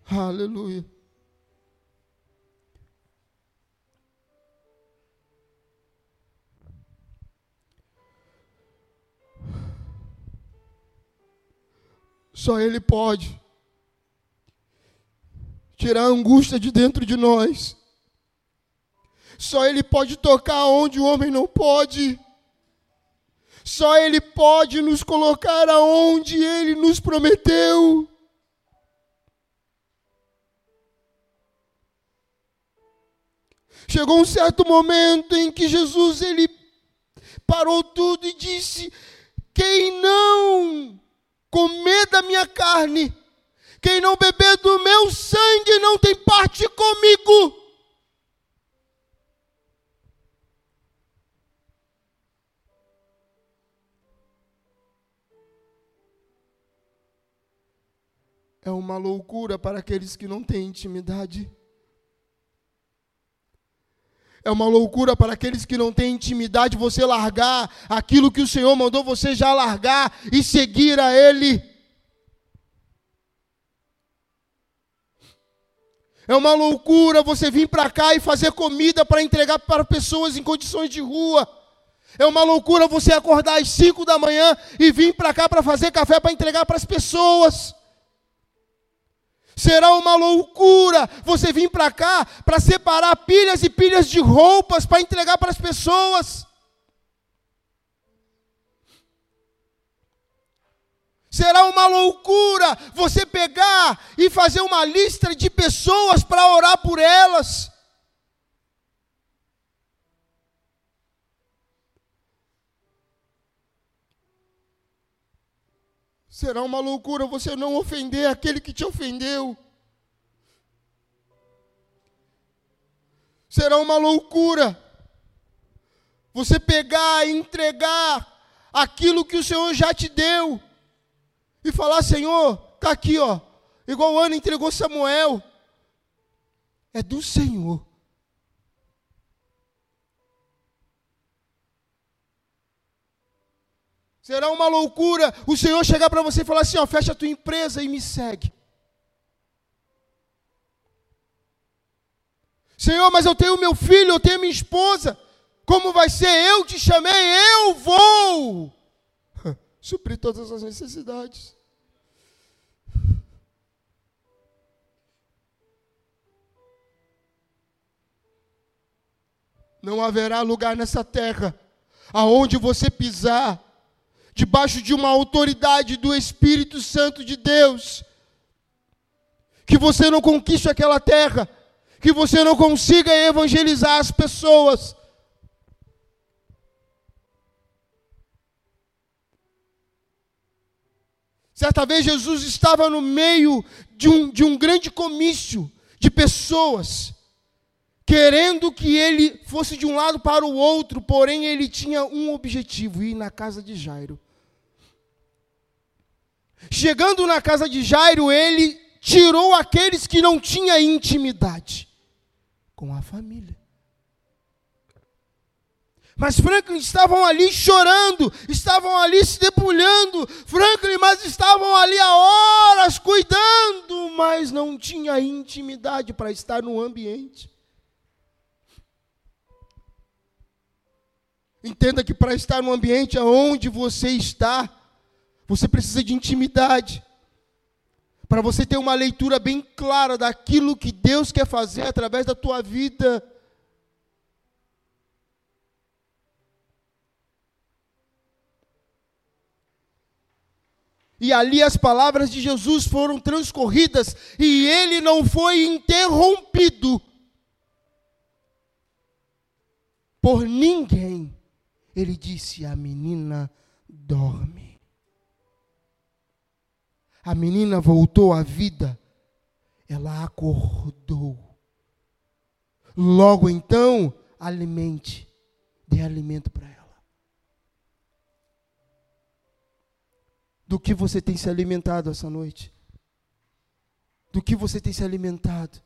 Aleluia. 0.08 0.95
Só 12.46 12.60
Ele 12.60 12.80
pode 12.80 13.42
tirar 15.76 16.04
a 16.04 16.10
angústia 16.10 16.60
de 16.60 16.72
dentro 16.72 17.04
de 17.04 17.16
nós. 17.16 17.76
Só 19.36 19.66
Ele 19.66 19.82
pode 19.82 20.16
tocar 20.16 20.68
onde 20.68 21.00
o 21.00 21.06
homem 21.06 21.32
não 21.32 21.48
pode. 21.48 22.20
Só 23.64 23.98
Ele 23.98 24.22
pode 24.22 24.80
nos 24.80 25.02
colocar 25.02 25.68
aonde 25.68 26.38
Ele 26.38 26.76
nos 26.76 27.00
prometeu. 27.00 28.08
Chegou 33.88 34.20
um 34.20 34.26
certo 34.26 34.64
momento 34.68 35.36
em 35.36 35.52
que 35.52 35.68
Jesus 35.68 36.22
ele 36.22 36.48
parou 37.48 37.84
tudo 37.84 38.28
e 38.28 38.34
disse: 38.34 38.94
Quem 39.52 40.00
não 40.00 41.04
comer 41.56 42.06
da 42.08 42.22
minha 42.22 42.46
carne, 42.46 43.16
quem 43.82 44.02
não 44.02 44.18
beber 44.18 44.58
do 44.58 44.78
meu 44.84 45.10
sangue 45.10 45.80
não 45.80 45.98
tem 45.98 46.14
parte 46.14 46.68
comigo. 46.68 47.64
É 58.62 58.70
uma 58.70 58.98
loucura 58.98 59.58
para 59.58 59.80
aqueles 59.80 60.18
que 60.18 60.28
não 60.28 60.44
têm 60.44 60.68
intimidade. 60.68 61.50
É 64.46 64.52
uma 64.52 64.68
loucura 64.68 65.16
para 65.16 65.34
aqueles 65.34 65.66
que 65.66 65.76
não 65.76 65.92
têm 65.92 66.14
intimidade 66.14 66.78
você 66.78 67.04
largar 67.04 67.68
aquilo 67.90 68.32
que 68.32 68.42
o 68.42 68.48
Senhor 68.48 68.76
mandou 68.76 69.04
você 69.04 69.34
já 69.34 69.52
largar 69.52 70.16
e 70.32 70.44
seguir 70.44 71.00
a 71.00 71.12
Ele. 71.12 71.64
É 76.28 76.36
uma 76.36 76.54
loucura 76.54 77.24
você 77.24 77.50
vir 77.50 77.68
para 77.68 77.90
cá 77.90 78.14
e 78.14 78.20
fazer 78.20 78.52
comida 78.52 79.04
para 79.04 79.24
entregar 79.24 79.58
para 79.58 79.84
pessoas 79.84 80.38
em 80.38 80.44
condições 80.44 80.92
de 80.92 81.02
rua. 81.02 81.48
É 82.20 82.26
uma 82.28 82.44
loucura 82.44 82.88
você 82.88 83.14
acordar 83.14 83.60
às 83.60 83.70
5 83.70 84.06
da 84.06 84.20
manhã 84.20 84.56
e 84.80 84.92
vir 84.92 85.16
para 85.16 85.34
cá 85.34 85.50
para 85.50 85.64
fazer 85.64 85.90
café 85.92 86.20
para 86.20 86.32
entregar 86.32 86.68
para 86.68 86.78
as 86.78 86.86
pessoas. 86.86 87.74
Será 89.56 89.94
uma 89.94 90.16
loucura 90.16 91.10
você 91.24 91.54
vir 91.54 91.70
para 91.70 91.90
cá 91.90 92.28
para 92.46 92.60
separar 92.60 93.16
pilhas 93.16 93.64
e 93.64 93.70
pilhas 93.70 94.08
de 94.08 94.20
roupas 94.20 94.86
para 94.86 95.00
entregar 95.00 95.38
para 95.38 95.50
as 95.50 95.58
pessoas. 95.58 96.46
Será 101.32 101.66
uma 101.66 101.88
loucura 101.88 102.78
você 102.94 103.26
pegar 103.26 104.00
e 104.18 104.30
fazer 104.30 104.62
uma 104.62 104.86
lista 104.86 105.36
de 105.36 105.50
pessoas 105.50 106.24
para 106.24 106.54
orar 106.54 106.78
por 106.78 106.98
elas. 106.98 107.75
Será 116.36 116.62
uma 116.64 116.82
loucura 116.82 117.26
você 117.26 117.56
não 117.56 117.78
ofender 117.78 118.28
aquele 118.28 118.60
que 118.60 118.74
te 118.74 118.84
ofendeu. 118.84 119.56
Será 123.48 123.78
uma 123.78 123.96
loucura 123.96 124.78
você 126.34 126.60
pegar 126.60 127.26
e 127.26 127.32
entregar 127.32 128.38
aquilo 128.74 129.24
que 129.24 129.38
o 129.38 129.44
Senhor 129.46 129.74
já 129.74 129.94
te 129.94 130.10
deu 130.10 130.62
e 131.64 131.72
falar: 131.72 132.04
Senhor, 132.04 132.62
está 132.76 132.92
aqui, 132.92 133.18
ó, 133.18 133.40
igual 133.88 134.16
o 134.16 134.20
Ana 134.20 134.36
entregou 134.36 134.70
Samuel, 134.74 135.42
é 136.94 137.02
do 137.02 137.22
Senhor. 137.22 137.85
Será 144.26 144.50
uma 144.50 144.68
loucura 144.68 145.32
o 145.46 145.56
Senhor 145.56 145.86
chegar 145.86 146.10
para 146.10 146.24
você 146.24 146.42
e 146.42 146.46
falar 146.46 146.62
assim: 146.62 146.80
ó, 146.80 146.88
fecha 146.88 147.12
a 147.12 147.16
tua 147.16 147.28
empresa 147.28 147.84
e 147.84 147.88
me 147.88 148.02
segue. 148.02 148.52
Senhor, 152.76 153.12
mas 153.12 153.28
eu 153.28 153.36
tenho 153.36 153.56
meu 153.60 153.76
filho, 153.76 154.14
eu 154.14 154.20
tenho 154.20 154.40
minha 154.40 154.52
esposa. 154.52 155.16
Como 155.64 155.94
vai 155.94 156.10
ser? 156.10 156.26
Eu 156.26 156.66
te 156.66 156.80
chamei, 156.80 157.14
eu 157.14 157.76
vou 157.76 158.74
suprir 159.80 160.18
todas 160.18 160.52
as 160.52 160.64
necessidades. 160.64 161.56
Não 169.84 170.04
haverá 170.04 170.42
lugar 170.42 170.76
nessa 170.76 171.04
terra 171.04 171.54
aonde 172.12 172.58
você 172.58 172.90
pisar 172.90 173.64
debaixo 174.36 174.82
de 174.82 174.94
uma 174.94 175.08
autoridade 175.08 175.96
do 175.96 176.14
Espírito 176.14 176.82
Santo 176.82 177.24
de 177.24 177.38
Deus, 177.38 178.04
que 179.66 179.78
você 179.78 180.10
não 180.10 180.20
conquiste 180.20 180.70
aquela 180.70 181.00
terra, 181.00 181.48
que 182.02 182.12
você 182.12 182.44
não 182.44 182.56
consiga 182.56 183.16
evangelizar 183.16 183.98
as 183.98 184.12
pessoas. 184.12 184.94
Certa 191.54 191.86
vez 191.86 192.04
Jesus 192.04 192.44
estava 192.44 192.90
no 192.90 193.02
meio 193.02 193.64
de 193.92 194.10
um, 194.10 194.30
de 194.30 194.44
um 194.44 194.58
grande 194.58 194.92
comício 194.92 195.72
de 195.98 196.12
pessoas, 196.12 197.14
querendo 198.06 198.70
que 198.70 198.98
ele 198.98 199.40
fosse 199.46 199.78
de 199.78 199.86
um 199.86 199.96
lado 199.96 200.20
para 200.20 200.46
o 200.46 200.54
outro, 200.54 201.00
porém 201.00 201.46
ele 201.46 201.70
tinha 201.70 202.04
um 202.04 202.34
objetivo: 202.34 203.02
ir 203.02 203.16
na 203.16 203.32
casa 203.32 203.64
de 203.64 203.74
Jairo. 203.76 204.20
Chegando 206.72 207.26
na 207.28 207.42
casa 207.42 207.68
de 207.70 207.84
Jairo, 207.84 208.32
ele 208.32 208.80
tirou 209.00 209.54
aqueles 209.54 210.08
que 210.08 210.22
não 210.22 210.40
tinham 210.40 210.80
intimidade 210.80 211.88
com 212.76 212.94
a 212.94 213.02
família. 213.02 213.56
Mas 216.18 216.40
Franklin 216.40 216.78
estavam 216.78 217.26
ali 217.26 217.52
chorando, 217.52 218.32
estavam 218.48 218.98
ali 218.98 219.24
se 219.26 219.38
debulhando, 219.38 220.26
Franklin, 220.46 220.98
mas 220.98 221.26
estavam 221.26 221.76
ali 221.76 222.00
há 222.00 222.16
horas 222.16 222.98
cuidando, 222.98 224.10
mas 224.16 224.50
não 224.50 224.78
tinha 224.78 225.20
intimidade 225.20 226.14
para 226.14 226.32
estar 226.32 226.64
no 226.64 226.82
ambiente. 226.82 227.54
Entenda 231.62 232.04
que 232.04 232.14
para 232.14 232.34
estar 232.34 232.62
no 232.62 232.72
ambiente 232.72 233.18
aonde 233.18 233.68
você 233.68 234.10
está, 234.10 234.70
você 235.48 235.68
precisa 235.68 236.04
de 236.04 236.14
intimidade. 236.14 237.04
Para 238.28 238.42
você 238.42 238.66
ter 238.66 238.78
uma 238.78 238.94
leitura 238.96 239.38
bem 239.38 239.62
clara 239.62 240.18
daquilo 240.18 240.76
que 240.76 240.92
Deus 240.92 241.32
quer 241.32 241.46
fazer 241.46 241.84
através 241.84 242.26
da 242.26 242.34
tua 242.34 242.62
vida. 242.62 243.24
E 251.20 251.32
ali 251.32 251.64
as 251.64 251.78
palavras 251.78 252.30
de 252.30 252.42
Jesus 252.42 252.88
foram 252.88 253.20
transcorridas 253.20 254.16
e 254.38 254.68
ele 254.68 255.02
não 255.02 255.24
foi 255.24 255.66
interrompido 255.66 257.02
por 260.22 260.46
ninguém. 260.46 261.36
Ele 261.96 262.18
disse: 262.18 262.66
A 262.66 262.76
menina 262.76 263.50
dorme. 263.88 264.75
A 267.26 267.34
menina 267.34 267.82
voltou 267.82 268.32
à 268.32 268.44
vida, 268.44 269.00
ela 269.90 270.24
acordou. 270.24 271.36
Logo 272.96 273.50
então, 273.50 274.14
alimente, 274.40 275.28
dê 275.88 276.02
alimento 276.02 276.52
para 276.52 276.68
ela. 276.68 276.76
Do 280.68 280.80
que 280.80 280.94
você 280.94 281.20
tem 281.20 281.36
se 281.36 281.50
alimentado 281.50 282.12
essa 282.12 282.30
noite? 282.30 282.72
Do 284.32 284.40
que 284.40 284.56
você 284.56 284.80
tem 284.80 284.94
se 284.94 285.04
alimentado? 285.04 285.82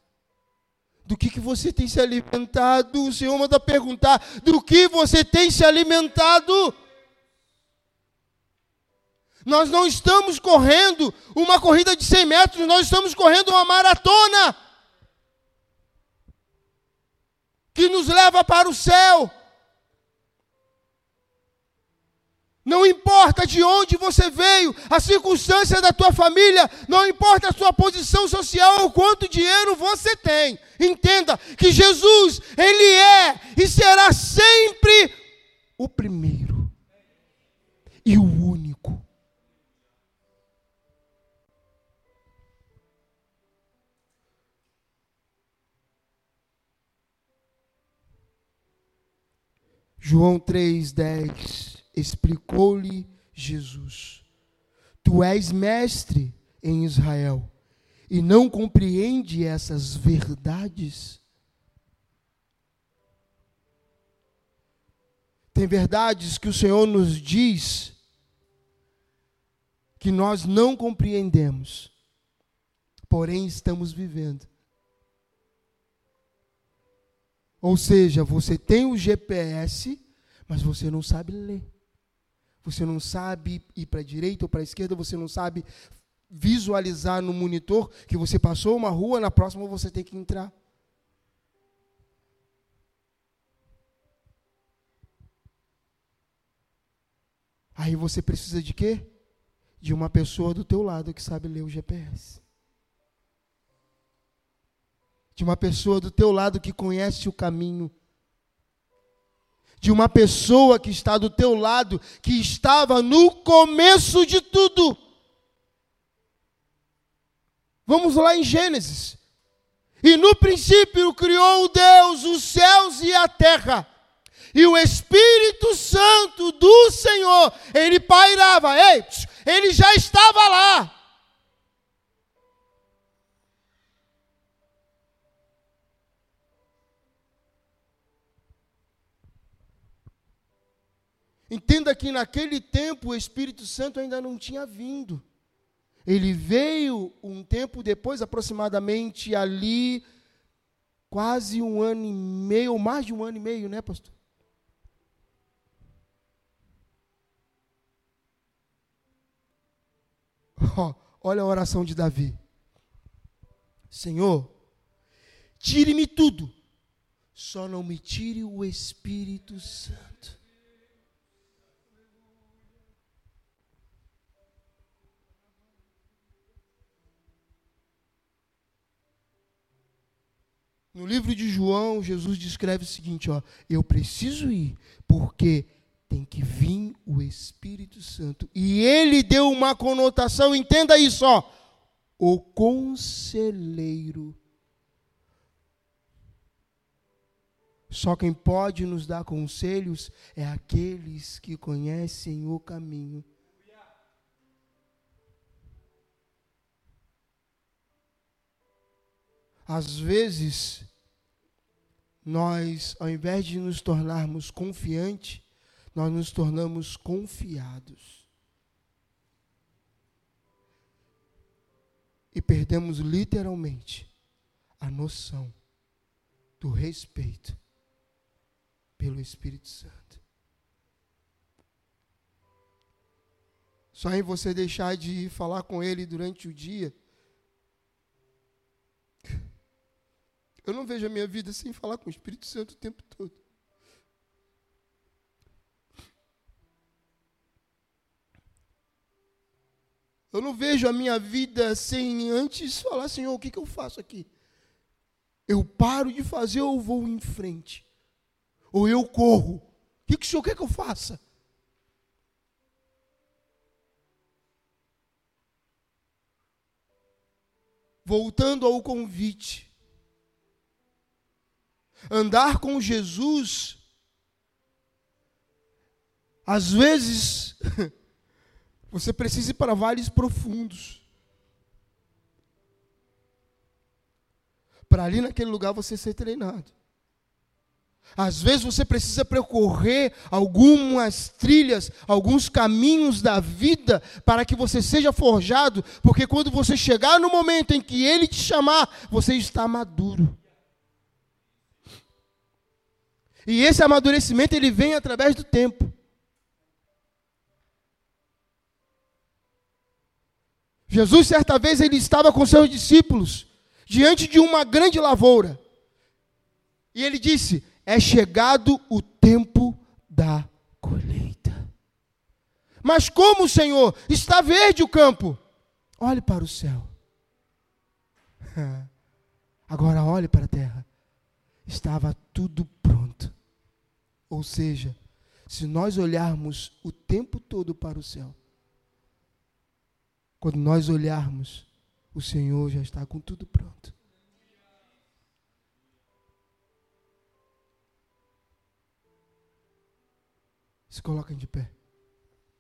Do 1.05 1.17
que, 1.17 1.29
que 1.29 1.39
você 1.39 1.71
tem 1.71 1.87
se 1.87 2.01
alimentado? 2.01 3.05
O 3.05 3.13
Senhor 3.13 3.37
manda 3.37 3.59
perguntar: 3.59 4.21
do 4.43 4.61
que 4.61 4.87
você 4.89 5.23
tem 5.23 5.49
se 5.49 5.63
alimentado? 5.63 6.73
Nós 9.49 9.69
não 9.69 9.87
estamos 9.87 10.37
correndo 10.37 11.13
uma 11.35 11.59
corrida 11.59 11.95
de 11.95 12.05
100 12.05 12.25
metros, 12.25 12.67
nós 12.67 12.81
estamos 12.81 13.15
correndo 13.15 13.49
uma 13.49 13.65
maratona 13.65 14.55
que 17.73 17.89
nos 17.89 18.07
leva 18.07 18.43
para 18.43 18.69
o 18.69 18.73
céu. 18.73 19.31
Não 22.63 22.85
importa 22.85 23.47
de 23.47 23.63
onde 23.63 23.97
você 23.97 24.29
veio, 24.29 24.75
a 24.87 24.99
circunstância 24.99 25.81
da 25.81 25.91
tua 25.91 26.13
família, 26.13 26.69
não 26.87 27.07
importa 27.07 27.49
a 27.49 27.53
sua 27.53 27.73
posição 27.73 28.27
social 28.27 28.83
ou 28.83 28.91
quanto 28.91 29.27
dinheiro 29.27 29.75
você 29.75 30.15
tem. 30.15 30.59
Entenda 30.79 31.35
que 31.57 31.71
Jesus, 31.71 32.39
Ele 32.55 32.83
é 32.83 33.39
e 33.57 33.67
será 33.67 34.13
sempre 34.13 35.11
o 35.75 35.89
primeiro 35.89 36.69
e 38.05 38.17
o 38.17 38.23
João 50.09 50.39
3,10 50.39 51.83
explicou-lhe 51.95 53.07
Jesus: 53.31 54.25
Tu 55.03 55.23
és 55.23 55.51
mestre 55.51 56.33
em 56.63 56.83
Israel 56.83 57.47
e 58.09 58.19
não 58.19 58.49
compreende 58.49 59.45
essas 59.45 59.95
verdades? 59.95 61.21
Tem 65.53 65.67
verdades 65.67 66.39
que 66.39 66.49
o 66.49 66.53
Senhor 66.53 66.87
nos 66.87 67.21
diz 67.21 67.95
que 69.99 70.11
nós 70.11 70.43
não 70.43 70.75
compreendemos, 70.75 71.91
porém 73.07 73.45
estamos 73.45 73.91
vivendo. 73.91 74.48
Ou 77.61 77.75
seja, 77.75 78.23
você 78.23 78.57
tem 78.57 78.85
o 78.85 78.97
GPS, 78.97 79.99
mas 80.47 80.61
você 80.61 80.89
não 80.89 81.01
sabe 81.01 81.33
ler. 81.33 81.63
Você 82.63 82.85
não 82.85 82.99
sabe 82.99 83.61
ir 83.75 83.85
para 83.85 83.99
a 83.99 84.03
direita 84.03 84.45
ou 84.45 84.49
para 84.49 84.61
a 84.61 84.63
esquerda, 84.63 84.95
você 84.95 85.17
não 85.17 85.27
sabe 85.27 85.65
visualizar 86.29 87.21
no 87.21 87.33
monitor 87.33 87.89
que 88.07 88.15
você 88.15 88.37
passou 88.37 88.75
uma 88.75 88.89
rua, 88.89 89.19
na 89.19 89.31
próxima 89.31 89.67
você 89.67 89.89
tem 89.89 90.03
que 90.03 90.15
entrar. 90.15 90.53
Aí 97.73 97.95
você 97.95 98.21
precisa 98.21 98.61
de 98.61 98.73
quê? 98.73 99.05
De 99.79 99.93
uma 99.93 100.09
pessoa 100.09 100.53
do 100.53 100.65
teu 100.65 100.81
lado 100.81 101.13
que 101.13 101.23
sabe 101.23 101.47
ler 101.47 101.63
o 101.63 101.69
GPS 101.69 102.41
de 105.39 105.43
uma 105.45 105.55
pessoa 105.55 106.01
do 106.01 106.11
teu 106.11 106.33
lado 106.33 106.59
que 106.59 106.73
conhece 106.73 107.29
o 107.29 107.31
caminho, 107.31 107.89
de 109.79 109.89
uma 109.89 110.09
pessoa 110.09 110.77
que 110.77 110.89
está 110.89 111.17
do 111.17 111.29
teu 111.29 111.55
lado, 111.55 111.97
que 112.21 112.41
estava 112.41 113.01
no 113.01 113.31
começo 113.31 114.25
de 114.25 114.41
tudo. 114.41 114.97
Vamos 117.87 118.15
lá 118.15 118.35
em 118.35 118.43
Gênesis. 118.43 119.17
E 120.03 120.17
no 120.17 120.35
princípio 120.35 121.13
criou 121.13 121.69
Deus 121.69 122.25
os 122.25 122.43
céus 122.43 122.99
e 122.99 123.13
a 123.13 123.25
terra. 123.29 123.87
E 124.53 124.65
o 124.65 124.75
Espírito 124.75 125.73
Santo 125.73 126.51
do 126.51 126.91
Senhor, 126.91 127.53
ele 127.73 128.01
pairava. 128.01 128.77
Ei, 128.77 129.05
ele 129.45 129.71
já 129.71 129.95
estava 129.95 130.49
lá. 130.49 130.98
Entenda 141.49 141.95
que 141.95 142.11
naquele 142.11 142.61
tempo 142.61 143.09
o 143.09 143.15
Espírito 143.15 143.65
Santo 143.65 143.99
ainda 143.99 144.21
não 144.21 144.37
tinha 144.37 144.65
vindo. 144.65 145.23
Ele 146.05 146.31
veio 146.33 147.13
um 147.23 147.43
tempo 147.43 147.81
depois, 147.81 148.21
aproximadamente 148.21 149.35
ali, 149.35 150.03
quase 151.09 151.61
um 151.61 151.81
ano 151.81 152.05
e 152.05 152.13
meio, 152.13 152.73
ou 152.73 152.79
mais 152.79 153.05
de 153.05 153.13
um 153.13 153.23
ano 153.23 153.37
e 153.37 153.41
meio, 153.41 153.67
né, 153.67 153.81
pastor? 153.81 154.13
Oh, 160.77 160.93
olha 161.21 161.41
a 161.41 161.45
oração 161.45 161.83
de 161.83 161.95
Davi. 161.95 162.37
Senhor, 163.89 164.49
tire-me 165.57 166.05
tudo, 166.05 166.49
só 167.33 167.67
não 167.67 167.81
me 167.81 167.97
tire 167.97 168.43
o 168.43 168.63
Espírito 168.63 169.59
Santo. 169.59 170.08
No 180.93 181.05
livro 181.05 181.35
de 181.35 181.49
João, 181.49 182.01
Jesus 182.01 182.37
descreve 182.37 182.83
o 182.83 182.87
seguinte: 182.87 183.29
ó, 183.29 183.41
eu 183.69 183.83
preciso 183.83 184.51
ir, 184.51 184.75
porque 185.07 185.65
tem 186.07 186.25
que 186.25 186.43
vir 186.43 186.95
o 187.05 187.21
Espírito 187.21 188.01
Santo. 188.01 188.49
E 188.53 188.79
ele 188.79 189.21
deu 189.21 189.49
uma 189.49 189.75
conotação, 189.75 190.55
entenda 190.55 190.97
isso, 190.97 191.23
ó, 191.25 191.43
o 192.17 192.39
conselheiro. 192.39 194.35
Só 197.91 198.15
quem 198.15 198.33
pode 198.33 198.85
nos 198.85 199.07
dar 199.07 199.23
conselhos 199.23 200.11
é 200.35 200.45
aqueles 200.45 201.39
que 201.39 201.57
conhecem 201.57 202.45
o 202.45 202.59
caminho. 202.59 203.23
Às 209.71 209.99
vezes, 209.99 210.83
nós, 212.25 212.95
ao 212.99 213.07
invés 213.07 213.45
de 213.45 213.59
nos 213.59 213.81
tornarmos 213.81 214.49
confiantes, 214.49 215.43
nós 215.93 216.11
nos 216.11 216.31
tornamos 216.31 216.97
confiados. 216.97 218.27
E 222.33 222.41
perdemos 222.41 222.97
literalmente 222.97 224.11
a 224.79 224.89
noção 224.89 225.53
do 226.59 226.71
respeito 226.71 227.55
pelo 228.97 229.19
Espírito 229.19 229.67
Santo. 229.67 230.19
Só 233.93 234.15
em 234.15 234.23
você 234.23 234.51
deixar 234.51 234.97
de 234.97 235.29
falar 235.29 235.61
com 235.61 235.83
ele 235.83 236.07
durante 236.07 236.47
o 236.47 236.53
dia, 236.53 236.91
Eu 240.69 240.73
não 240.73 240.85
vejo 240.85 241.07
a 241.07 241.09
minha 241.09 241.25
vida 241.25 241.51
sem 241.51 241.73
falar 241.73 241.97
com 241.97 242.05
o 242.05 242.11
Espírito 242.11 242.45
Santo 242.45 242.73
o 242.73 242.77
tempo 242.77 243.01
todo. 243.01 243.31
Eu 250.31 250.41
não 250.41 250.53
vejo 250.53 250.87
a 250.87 250.93
minha 250.93 251.17
vida 251.17 251.73
sem 251.73 252.29
antes 252.29 252.79
falar, 252.81 253.07
Senhor, 253.07 253.33
o 253.33 253.39
que, 253.39 253.49
que 253.49 253.57
eu 253.57 253.65
faço 253.65 253.99
aqui? 253.99 254.27
Eu 255.47 255.65
paro 255.65 256.13
de 256.13 256.23
fazer 256.23 256.61
ou 256.61 256.79
vou 256.79 257.07
em 257.07 257.19
frente? 257.19 257.83
Ou 258.71 258.87
eu 258.87 259.03
corro? 259.07 259.55
O 259.55 259.63
que, 260.05 260.17
que 260.17 260.25
o 260.27 260.29
Senhor 260.29 260.43
quer 260.43 260.55
que 260.55 260.61
eu 260.61 260.67
faça? 260.67 261.19
Voltando 268.05 268.67
ao 268.67 268.83
convite. 268.83 269.68
Andar 272.09 272.59
com 272.59 272.79
Jesus, 272.79 273.79
às 276.45 276.71
vezes, 276.71 277.55
você 278.91 279.13
precisa 279.13 279.51
ir 279.51 279.53
para 279.53 279.75
vales 279.75 280.09
profundos. 280.09 280.99
Para 284.89 285.03
ali 285.03 285.21
naquele 285.21 285.51
lugar 285.51 285.73
você 285.73 285.95
ser 285.95 286.15
treinado. 286.15 286.71
Às 288.17 288.41
vezes 288.41 288.63
você 288.63 288.83
precisa 288.83 289.23
percorrer 289.23 290.13
algumas 290.31 291.29
trilhas, 291.29 291.91
alguns 292.07 292.49
caminhos 292.49 293.21
da 293.21 293.39
vida 293.39 294.01
para 294.25 294.43
que 294.43 294.55
você 294.55 294.81
seja 294.81 295.13
forjado, 295.13 295.85
porque 296.01 296.25
quando 296.25 296.49
você 296.49 296.75
chegar 296.75 297.19
no 297.19 297.29
momento 297.29 297.75
em 297.75 297.81
que 297.81 298.03
ele 298.03 298.27
te 298.27 298.41
chamar, 298.41 298.89
você 299.11 299.35
está 299.35 299.67
maduro. 299.67 300.35
E 303.47 303.63
esse 303.63 303.83
amadurecimento 303.83 304.55
ele 304.55 304.71
vem 304.71 304.93
através 304.93 305.35
do 305.35 305.43
tempo. 305.43 305.91
Jesus 310.87 311.27
certa 311.27 311.59
vez 311.59 311.79
ele 311.79 311.95
estava 311.97 312.33
com 312.33 312.45
seus 312.45 312.69
discípulos 312.69 313.47
diante 313.85 314.27
de 314.27 314.39
uma 314.39 314.63
grande 314.63 314.99
lavoura. 314.99 315.59
E 316.93 317.03
ele 317.03 317.19
disse: 317.19 317.63
"É 317.85 317.99
chegado 317.99 318.79
o 318.89 319.01
tempo 319.01 319.77
da 320.09 320.47
colheita". 320.81 321.69
Mas 322.81 323.07
como, 323.07 323.47
Senhor, 323.47 323.95
está 324.09 324.41
verde 324.41 324.81
o 324.81 324.87
campo? 324.87 325.37
Olhe 325.99 326.21
para 326.21 326.43
o 326.43 326.47
céu. 326.47 326.87
Agora 329.67 330.03
olhe 330.03 330.27
para 330.27 330.45
a 330.45 330.47
terra. 330.47 330.85
Estava 331.67 332.15
tudo 332.33 332.65
pronto. 332.81 332.98
Ou 334.29 334.43
seja, 334.43 334.95
se 335.47 335.65
nós 335.65 335.97
olharmos 335.97 336.77
o 336.83 336.91
tempo 336.91 337.39
todo 337.39 337.73
para 337.73 337.97
o 337.97 338.03
céu, 338.03 338.35
quando 340.39 340.57
nós 340.57 340.87
olharmos, 340.87 341.67
o 342.13 342.21
Senhor 342.21 342.69
já 342.69 342.81
está 342.81 343.05
com 343.05 343.19
tudo 343.19 343.45
pronto. 343.45 343.93
Se 350.89 351.01
coloquem 351.01 351.37
de 351.37 351.47
pé. 351.47 351.78